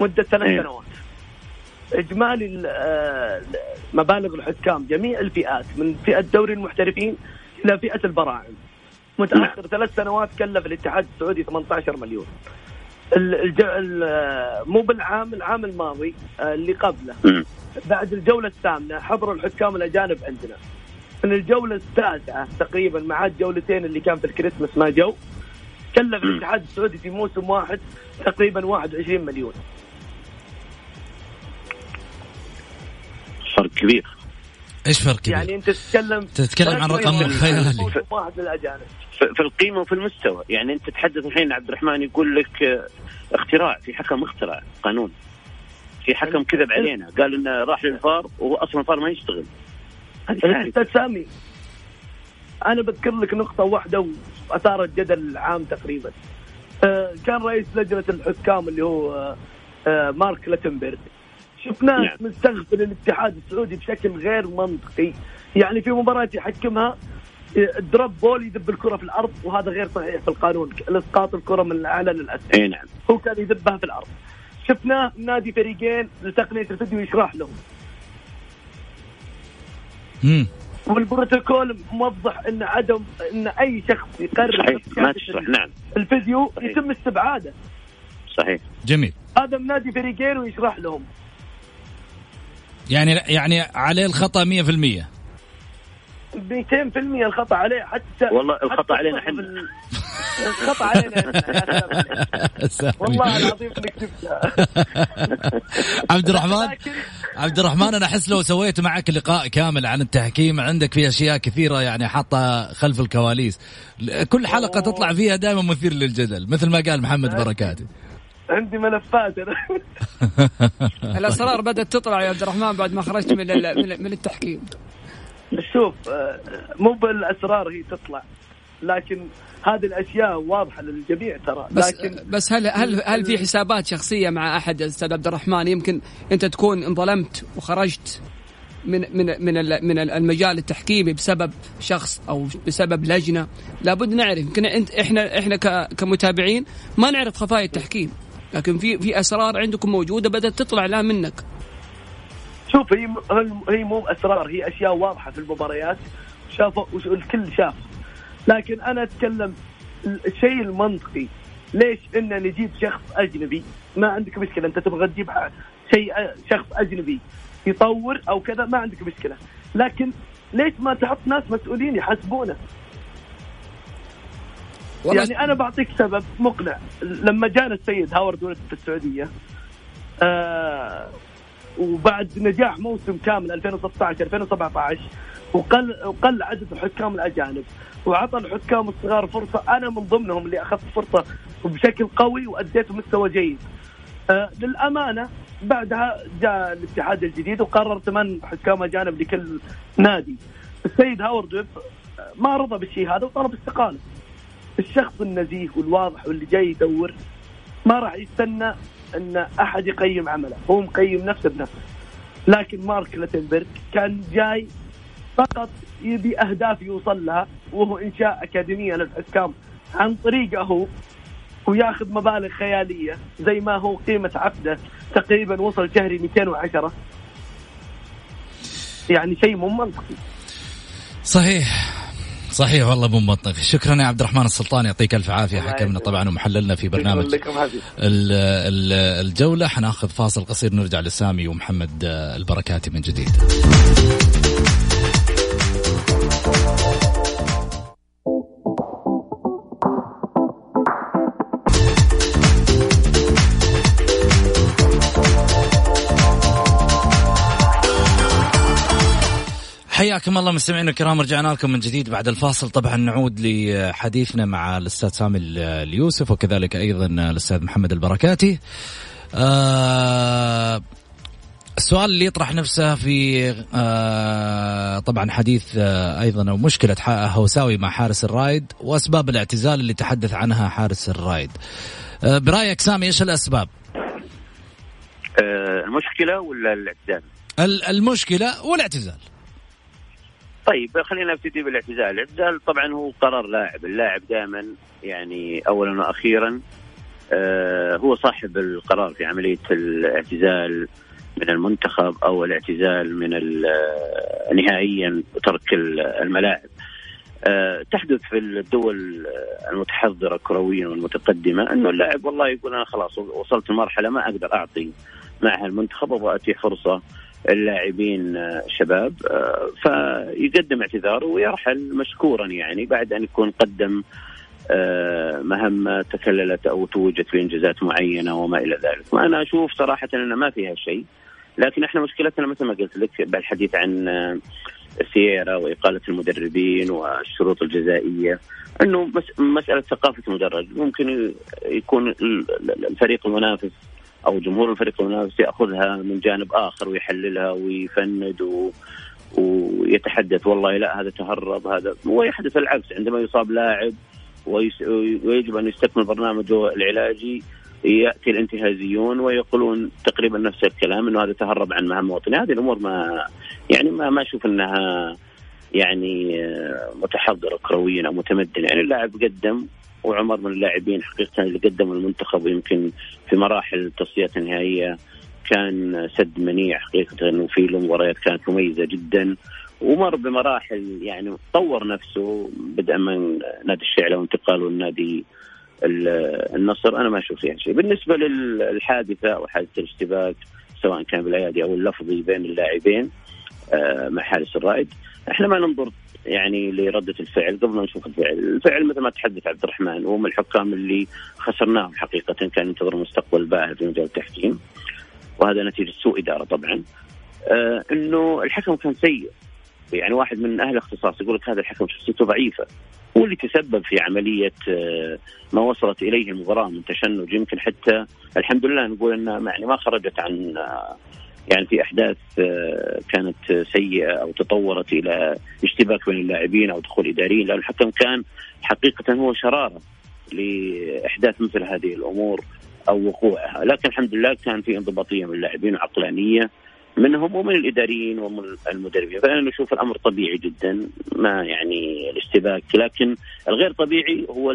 [0.00, 0.60] مدة ثلاث إيه.
[0.62, 0.84] سنوات.
[1.92, 3.42] إجمالي ال- آه،
[3.92, 7.16] مبالغ الحكام جميع الفئات من فئة دوري المحترفين
[7.64, 8.44] إلى فئة البراعم.
[9.18, 12.26] متأخر ثلاث سنوات كلف الاتحاد السعودي 18 مليون.
[13.16, 13.60] ال- الج...
[13.62, 17.14] ال- آه، مو بالعام العام الماضي اللي قبله.
[17.86, 20.56] بعد الجولة الثامنة حضروا الحكام الأجانب عندنا.
[21.24, 25.14] من الجولة التاسعة تقريبا مع الجولتين اللي كان في الكريسماس ما جو
[25.94, 26.24] كلف.
[26.24, 27.80] الاتحاد السعودي في موسم واحد
[28.24, 29.52] تقريبا 21 مليون.
[33.56, 34.06] فرق كبير.
[34.86, 37.92] إيش فرق كبير؟ يعني أنت تتكلم تتكلم عن رقم خيالي.
[38.10, 38.80] واحد للأجانب.
[39.18, 40.44] في في القيمة وفي المستوى.
[40.48, 42.86] يعني أنت تتحدث الحين عبد الرحمن يقول لك آه،
[43.32, 45.12] اختراع في حكم اخترع قانون.
[46.04, 47.10] في حكم كذب علينا.
[47.18, 49.44] قال إنه راح للفار وهو أصلا الفار ما يشتغل.
[50.30, 51.26] أستاذ سامي
[52.66, 54.06] أنا بذكر لك نقطة واحدة
[54.50, 56.10] واثارت جدل عام تقريبا.
[56.84, 59.36] آه، كان رئيس لجنة الحكام اللي هو آه،
[59.86, 60.98] آه، مارك لاتنبرغ.
[61.64, 62.16] شفناه نعم.
[62.20, 65.12] مستغفل الاتحاد السعودي بشكل غير منطقي.
[65.56, 66.96] يعني في مباراة يحكمها
[67.58, 71.72] آه، دروب بول يدب الكرة في الأرض وهذا غير صحيح في القانون اسقاط الكرة من
[71.72, 72.60] الأعلى للأسفل.
[72.60, 72.86] اي نعم.
[73.10, 74.06] هو كان يدبها في الأرض.
[74.68, 77.50] شفناه نادي فريقين لتقنية الفيديو يشرح لهم.
[80.22, 80.46] مم.
[80.86, 84.80] والبروتوكول موضح إن عدم إن أي شخص يقرر صحيح.
[84.96, 85.70] ما بشاشة تشرح نعم.
[85.96, 86.70] الفيديو صحيح.
[86.70, 87.52] يتم استبعاده.
[88.38, 88.60] صحيح.
[88.86, 89.12] جميل.
[89.38, 91.04] هذا منادي فريقين ويشرح لهم.
[92.90, 95.17] يعني يعني عليه الخطأ 100%
[96.34, 99.40] 200% الخطأ عليه حتى والله الخطأ حتى علينا الصحف حنا.
[99.40, 99.68] ال-
[100.68, 101.32] خطا علينا
[103.00, 104.52] والله العظيم إنك جبتها
[106.10, 106.68] عبد الرحمن
[107.36, 111.82] عبد الرحمن أنا أحس لو سويت معك لقاء كامل عن التحكيم عندك في أشياء كثيرة
[111.82, 113.58] يعني حاطة خلف الكواليس.
[114.28, 117.86] كل حلقة تطلع فيها دائما مثير للجدل مثل ما قال محمد بركاتي.
[118.50, 119.34] عندي ملفات.
[119.38, 119.54] أنا
[121.18, 123.46] الأسرار بدأت تطلع يا عبد الرحمن بعد ما خرجت من
[124.02, 124.60] من التحكيم.
[125.72, 126.40] شوف آه،
[126.78, 128.22] مو بالأسرار هي تطلع
[128.82, 129.26] لكن
[129.62, 134.56] هذه الأشياء واضحة للجميع ترى بس لكن بس هل هل هل في حسابات شخصية مع
[134.56, 136.00] أحد أستاذ عبد الرحمن؟ يمكن
[136.32, 138.22] أنت تكون انظلمت وخرجت
[138.84, 143.46] من من من من المجال التحكيمي بسبب شخص أو بسبب لجنة.
[143.82, 146.64] لابد نعرف يمكن أنت إحنا إحنا كمتابعين
[146.98, 148.12] ما نعرف خفايا التحكيم
[148.54, 151.34] لكن في في أسرار عندكم موجودة بدأت تطلع لا منك.
[152.72, 153.08] شوف هي
[153.68, 155.98] هي مو اسرار هي أشياء واضحة في المباريات.
[156.50, 157.74] شافوا الكل شاف.
[158.48, 159.54] لكن أنا أتكلم
[160.06, 161.26] الشيء المنطقي.
[161.74, 163.62] ليش إن نجيب شخص أجنبي؟
[163.96, 164.66] ما عندك مشكلة.
[164.66, 165.30] أنت تبغى تجيب
[165.94, 166.12] شيء
[166.50, 167.18] شخص أجنبي
[167.66, 169.36] يطور أو كذا ما عندك مشكلة.
[169.74, 170.10] لكن
[170.52, 172.56] ليش ما تحط ناس مسؤولين يحاسبونه؟
[175.04, 176.78] يعني أنا بعطيك سبب مقنع.
[177.02, 179.28] لما جانا السيد هاورد ولد في السعودية
[180.22, 181.08] آه
[181.78, 185.00] وبعد نجاح موسم كامل 2016 2017
[185.52, 187.64] وقل وقل عدد الحكام الأجانب
[188.06, 191.24] وعطى الحكام الصغار فرصة أنا من ضمنهم اللي أخذت فرصة
[191.64, 193.58] بشكل قوي وأديت مستوى جيد.
[194.30, 195.28] آه للأمانة
[195.62, 199.60] بعدها جاء الاتحاد الجديد وقرر ثمان حكام أجانب لكل
[199.96, 200.36] نادي.
[200.86, 201.66] السيد هاورد ويب
[202.36, 203.98] ما رضى بالشيء هذا وطلب استقالة.
[204.78, 207.14] الشخص النزيه والواضح واللي جاي يدور
[207.86, 208.74] ما راح يستنى
[209.16, 211.78] أن أحد يقيم عمله، هو مقيم نفسه بنفسه.
[212.48, 214.66] لكن مارك لاتنبرغ كان جاي
[215.36, 215.68] فقط
[216.02, 219.54] يبي أهداف يوصل لها وهو إنشاء أكاديمية للحكام
[219.94, 220.86] عن طريقه هو
[221.66, 224.78] وياخذ مبالغ خيالية زي ما هو قيمة عقده
[225.14, 226.92] تقريبا وصل شهري 210
[229.10, 230.14] يعني شيء مو منطقي.
[231.24, 231.97] صحيح.
[232.58, 234.84] صحيح والله مو منطقي شكرا يا عبد الرحمن السلطان.
[234.84, 235.60] يعطيك ألف عافية.
[235.60, 237.34] حكمنا طبعا ومحللنا في برنامج
[237.98, 239.68] الجولة.
[239.68, 243.30] حناخذ فاصل قصير نرجع لسامي ومحمد البركاتي من جديد.
[260.18, 265.08] حياكم الله مستمعينا الكرام رجعنا لكم من جديد بعد الفاصل طبعا نعود لحديثنا مع الأستاذ
[265.08, 268.58] سامي اليوسف وكذلك أيضا الأستاذ محمد البركاتي.
[269.34, 270.82] آه
[271.76, 278.24] السؤال اللي يطرح نفسه في آه طبعا حديث آه أيضا أو مشكلة هوساوي مع حارس
[278.24, 281.50] الرايد وأسباب الاعتزال اللي تحدث عنها حارس الرايد.
[282.24, 283.68] آه برأيك سامي إيش الأسباب؟
[285.86, 287.22] المشكلة ولا الاعتزال؟
[287.88, 289.18] المشكلة والاعتزال.
[290.68, 294.64] طيب خلينا نبتدي بالاعتزال، الاعتزال طبعا هو قرار لاعب، اللاعب دائما
[295.02, 296.60] يعني اولا وأخيرا
[297.32, 300.88] آه هو صاحب القرار في عملية الاعتزال
[301.36, 305.72] من المنتخب أو الاعتزال من آه، نهائيا ترك
[306.22, 306.68] الملاعب.
[307.44, 309.26] أه تحدث في الدول
[309.72, 314.90] المتحضرة كرويا والمتقدمة انه اللاعب والله يقول أنا خلاص وصلت لمرحلة ما أقدر أعطي
[315.42, 317.02] معها المنتخب أبغى اتيح فرصة
[317.48, 324.02] اللاعبين آه، شباب آه، فيقدم اعتذاره ويرحل مشكورا يعني بعد أن يكون قدم
[324.70, 329.14] آه، مهمة تكللت أو توجت بإنجازات معينة وما إلى ذلك.
[329.14, 331.04] وأنا أشوف صراحة أن ما فيها شيء.
[331.58, 334.08] لكن إحنا مشكلتنا مثل ما قلت لك بالحديث عن
[335.00, 338.38] السيارة وإقالة المدربين والشروط الجزائية
[338.82, 341.32] أنه مسألة ثقافة مدرج ممكن
[341.66, 342.14] يكون
[342.90, 343.70] الفريق المنافس
[344.26, 348.70] أو جمهور الفريق المنافس يأخذها من جانب آخر ويحللها ويفند و...
[349.38, 350.46] ويتحدث.
[350.46, 352.92] والله لا هذا تهرب هذا ويحدث العكس.
[352.92, 353.92] عندما يصاب لاعب
[354.46, 354.82] ويس...
[355.24, 357.42] ويجب أن يستكمل برنامجه العلاجي
[357.84, 363.24] يأتي الانتهازيون ويقولون تقريبا نفس الكلام إنه هذا تهرب عن مهام وطنيه هذه الأمور ما
[363.70, 365.16] يعني ما ما أشوف إنها
[365.74, 366.46] يعني
[367.02, 369.66] متحضره كرويا أو متمدنه يعني اللاعب قدم
[370.04, 372.90] وعمر من اللاعبين حقيقة اللي قدموا المنتخب ويمكن
[373.30, 374.98] في مراحل التصفيات النهائية
[375.50, 379.36] كان سد منيع حقيقة إنه في له مباريات كانت مميزة جدا.
[379.80, 385.24] ومر بمراحل يعني طور نفسه بدءا من نادي الشعله وانتقاله لنادي
[386.54, 386.96] النصر.
[386.96, 387.72] أنا ما أشوف فيها شيء.
[387.72, 390.36] بالنسبة للحادثة أو حادثة الاشتباك
[390.82, 393.10] سواء كان بالأيادي أو اللفظي بين اللاعبين
[393.72, 394.88] آه، مع حارس الرائد
[395.30, 395.90] إحنا ما ننظر
[396.26, 400.72] يعني لردة الفعل قبل ما نشوف الفعل، الفعل مثل ما تحدث عبد الرحمن من الحكام
[400.72, 401.06] اللي
[401.38, 404.60] خسرناهم حقيقة كان ينتظر مستقبل باهر في مجال التحكيم.
[405.38, 406.82] وهذا نتيجة سوء إدارة طبعا.
[407.48, 409.30] آه إنه الحكم كان سيء.
[409.92, 412.66] يعني واحد من أهل الاختصاص يقول لك هذا الحكم شخصيته ضعيفة.
[413.16, 415.18] هو اللي تسبب في عملية آه،
[415.52, 417.32] ما وصلت إليه المباراة من تشنج.
[417.32, 418.04] يمكن حتى
[418.36, 420.96] الحمد لله نقول انها يعني ما خرجت عن آه،
[421.50, 427.46] يعني في أحداث آه، كانت سيئة أو تطورت إلى اشتباك بين اللاعبين أو دخول إداريين
[427.46, 428.22] لأن الحكم كان
[428.62, 429.80] حقيقة هو شرارة
[430.32, 432.44] لأحداث مثل هذه الأمور
[432.88, 436.50] أو وقوعها، لكن الحمد لله كان في انضباطية من اللاعبين وعقلانيه
[436.96, 443.16] منهم ومن الإداريين ومن المدربين، فأنا نشوف الأمر طبيعي جدا ما يعني الاشتباك، لكن
[443.48, 444.54] الغير طبيعي هو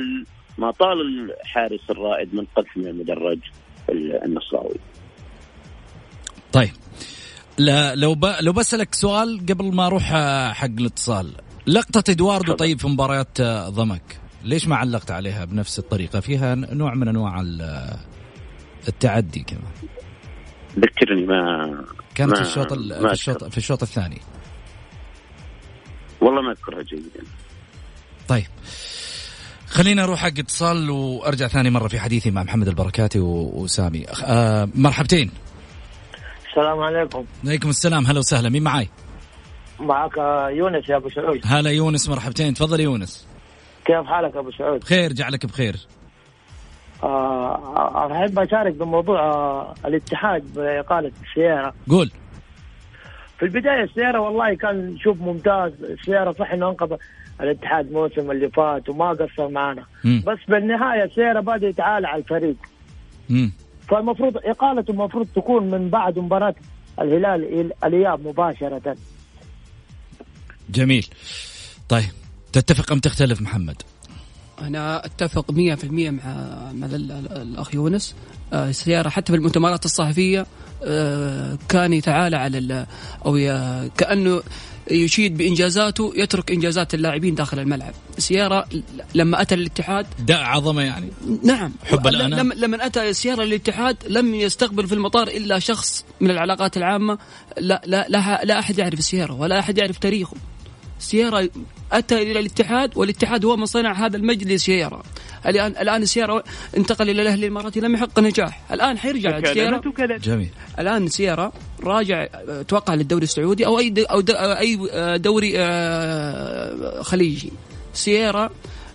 [0.57, 3.39] ما طال الحارس الرائد من قذف من المدرج
[4.25, 4.75] النصراوي.
[6.53, 6.71] طيب.
[7.57, 8.25] لا لو ب...
[8.41, 10.03] لو بسألك سؤال قبل ما أروح
[10.51, 11.31] حق الاتصال.
[11.67, 14.19] لقطة إدواردو طيب في مباريات ضمك.
[14.43, 17.41] ليش ما علقت عليها بنفس الطريقة؟ فيها نوع من أنواع
[18.87, 19.71] التعدي كمان
[20.79, 21.85] ذكرني ما
[22.15, 24.21] كانت ما في الشوط في الشوط في الشوط الثاني.
[26.21, 27.27] والله ما أذكرها جيدا.
[28.27, 28.47] طيب.
[29.67, 34.05] خلينا أروح حق اتصال وأرجع ثاني مرة في حديثي مع محمد البركاتي وسامي.
[34.23, 35.31] آه مرحبتين.
[36.53, 37.25] السلام عليكم.
[37.45, 38.05] عليكم السلام.
[38.05, 38.49] هلا وسهلا.
[38.49, 38.89] مين معاي؟
[39.79, 40.17] معك
[40.49, 41.41] يونس يا أبو سعود.
[41.45, 42.53] هلا يونس مرحبتين.
[42.53, 43.27] تفضل يونس.
[43.85, 45.75] كيف حالك أبو سعود؟ بخير جعلك بخير.
[47.03, 51.73] آه أحب أشارك بموضوع آه الاتحاد بإقالة السيارة.
[51.89, 52.11] قول.
[53.39, 55.71] في البداية السيارة والله كان شوف ممتاز.
[55.83, 56.97] السيارة صح إنه أنقذ
[57.41, 59.85] الاتحاد الموسم اللي فات وما قصر معنا.
[60.03, 62.55] بس بالنهاية السيارة بدا يتعالى على الفريق.
[63.29, 63.51] مم.
[63.87, 66.55] فالمفروض اقالته المفروض تكون من بعد مباراة
[67.01, 68.97] الهلال الإياب مباشرة.
[70.69, 71.07] جميل.
[71.89, 72.09] طيب
[72.53, 73.81] تتفق أم تختلف محمد؟
[74.61, 76.21] أنا أتفق 100% مع
[76.71, 78.15] مع الأخ يونس.
[78.53, 80.45] آه، السيارة حتى في المؤتمرات الصحفية
[80.83, 82.85] آه، كان يتعالى على
[83.25, 83.33] أو
[83.97, 84.43] كأنه
[84.91, 87.93] يشيد بإنجازاته يترك إنجازات اللاعبين داخل الملعب.
[88.17, 88.65] سيارة
[89.15, 91.09] لما أتى الاتحاد داء عظمة يعني.
[91.43, 91.71] نعم.
[91.85, 92.35] حب الأنا.
[92.35, 97.17] لما لما أتى سيارة للاتحاد لم يستقبل في المطار إلا شخص من العلاقات العامة.
[97.57, 100.37] لا لا لا, لا أحد يعرف السيارة ولا أحد يعرف تاريخه.
[100.99, 101.49] سيارة
[101.91, 105.03] أتى إلى الاتحاد والاتحاد هو من صنع هذا المجلس سيارة.
[105.47, 106.43] الآن الآن السيارة
[106.77, 108.61] انتقل إلى الأهلي الإماراتي لم يحقق نجاح.
[108.71, 109.81] الآن حيرجع السيارة.
[110.23, 110.49] جميل.
[110.79, 112.27] الآن السيارة راجع
[112.67, 114.79] توقع للدوري السعودي أو أي أو أي
[115.17, 117.51] دوري آه، خليجي.
[117.93, 118.49] سيارة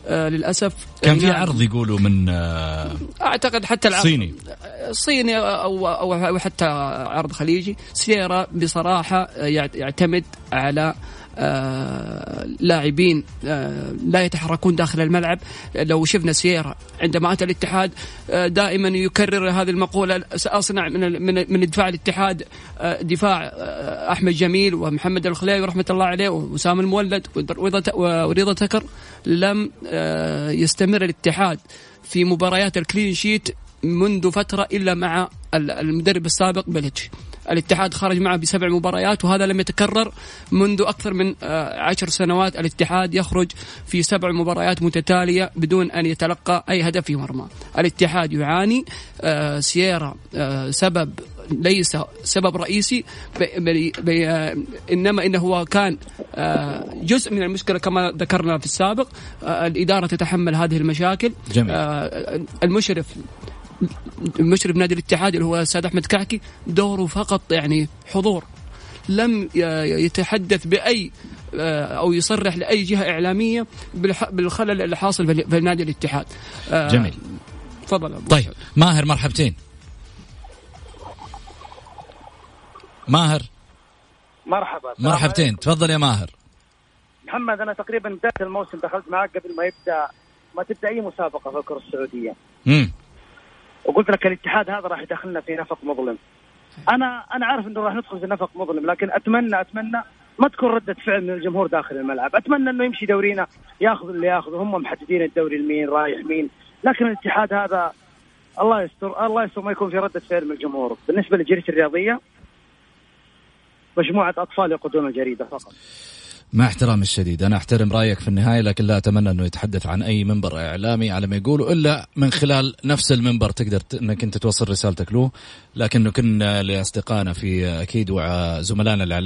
[0.07, 0.73] آه للأسف
[1.03, 2.91] كان في عرض يقولوا من آه
[3.23, 4.35] أعتقد حتى العرض صيني.
[4.91, 7.77] صيني أو أو حتى عرض خليجي.
[7.93, 9.29] سيارة بصراحة
[9.75, 10.95] يعتمد على آه،
[12.61, 15.39] لاعبين آه، لا يتحركون داخل الملعب.
[15.77, 17.93] لو شفنا سييرا عندما أتى الاتحاد
[18.31, 20.25] آه، دائما يكرر هذه المقولة.
[20.37, 22.45] سأصنع من من من دفاع الاتحاد
[23.01, 23.53] دفاع
[24.13, 27.27] أحمد جميل ومحمد الخليوي رحمة الله عليه وسام المولد
[27.95, 28.85] ورضا تكر.
[29.27, 29.71] لم
[30.51, 31.59] يستمر الاتحاد
[32.03, 33.49] في مباريات ال clean sheet
[33.83, 37.11] منذ فترة إلا مع المدرب السابق بيليتش
[37.51, 40.13] الاتحاد خرج معه بسبع مباريات وهذا لم يتكرر
[40.53, 42.57] منذ أكثر من آه، عشر سنوات.
[42.57, 43.53] الاتحاد يخرج
[43.87, 47.47] في سبع مباريات متتالية بدون أن يتلقى أي هدف في مرمى.
[47.79, 48.85] الاتحاد يعاني
[49.21, 51.11] آه، سييرا آه، سبب
[51.51, 53.05] ليس سبب رئيسي
[53.59, 54.29] بي بي
[54.93, 55.97] إنما إنه هو كان
[57.03, 59.09] جزء من المشكلة كما ذكرنا في السابق.
[59.43, 61.33] الإدارة تتحمل هذه المشاكل.
[61.53, 61.75] جميل.
[62.63, 63.07] المشرف
[64.41, 68.45] مشرف نادي الاتحاد اللي هو الاستاذ أحمد كعكي دوره فقط يعني حضور.
[69.09, 71.11] لم يتحدث بأي
[71.55, 73.67] آه، أو يصرح لأي جهة إعلامية
[74.31, 76.27] بالخلل اللي حاصل في نادي الاتحاد.
[76.73, 77.15] آه، جميل.
[77.87, 78.25] تفضل.
[78.31, 79.55] طيب ماهر مرحبتين.
[83.09, 83.43] ماهر؟
[84.47, 84.95] مرحبا.
[84.99, 85.57] مرحبتين.
[85.57, 86.31] تفضل يا ماهر.
[87.27, 90.09] محمد أنا تقريبا بداية الموسم دخلت معك قبل ما يبدأ.
[90.57, 92.35] ما تبدأ أي مسابقة في الكرة السعودية؟
[92.67, 92.93] امم
[93.89, 96.19] وقلت لك الاتحاد هذا راح يدخلنا في نفق مظلم.
[96.91, 100.03] أنا أنا عارف إنه راح ندخل في نفق مظلم لكن اتمنى أتمنى
[100.39, 103.47] ما تكون ردة فعل من الجمهور داخل الملعب، أتمنى إنه يمشي دورينا
[103.81, 106.49] ياخذ اللي ياخذه هم محددين الدوري لمين رايح مين،
[106.85, 107.93] لكن الاتحاد هذا
[108.61, 112.21] الله يستر الله يستر ما يكون في ردة فعل من الجمهور، بالنسبة للجريدة الرياضية
[113.97, 115.73] مجموعة أطفال يقودون الجريدة فقط.
[116.53, 117.43] مع احترامي الشديد.
[117.43, 121.27] أنا أحترم رأيك في النهاية لكن لا أتمنى أنه يتحدث عن أي منبر إعلامي على
[121.27, 125.31] ما يقولوا الا من خلال نفس المنبر تقدر أنك أنت توصل رسالتك له.
[125.77, 129.19] لكن كنا لأصدقائنا في أكيد وزملائنا الإعلاميين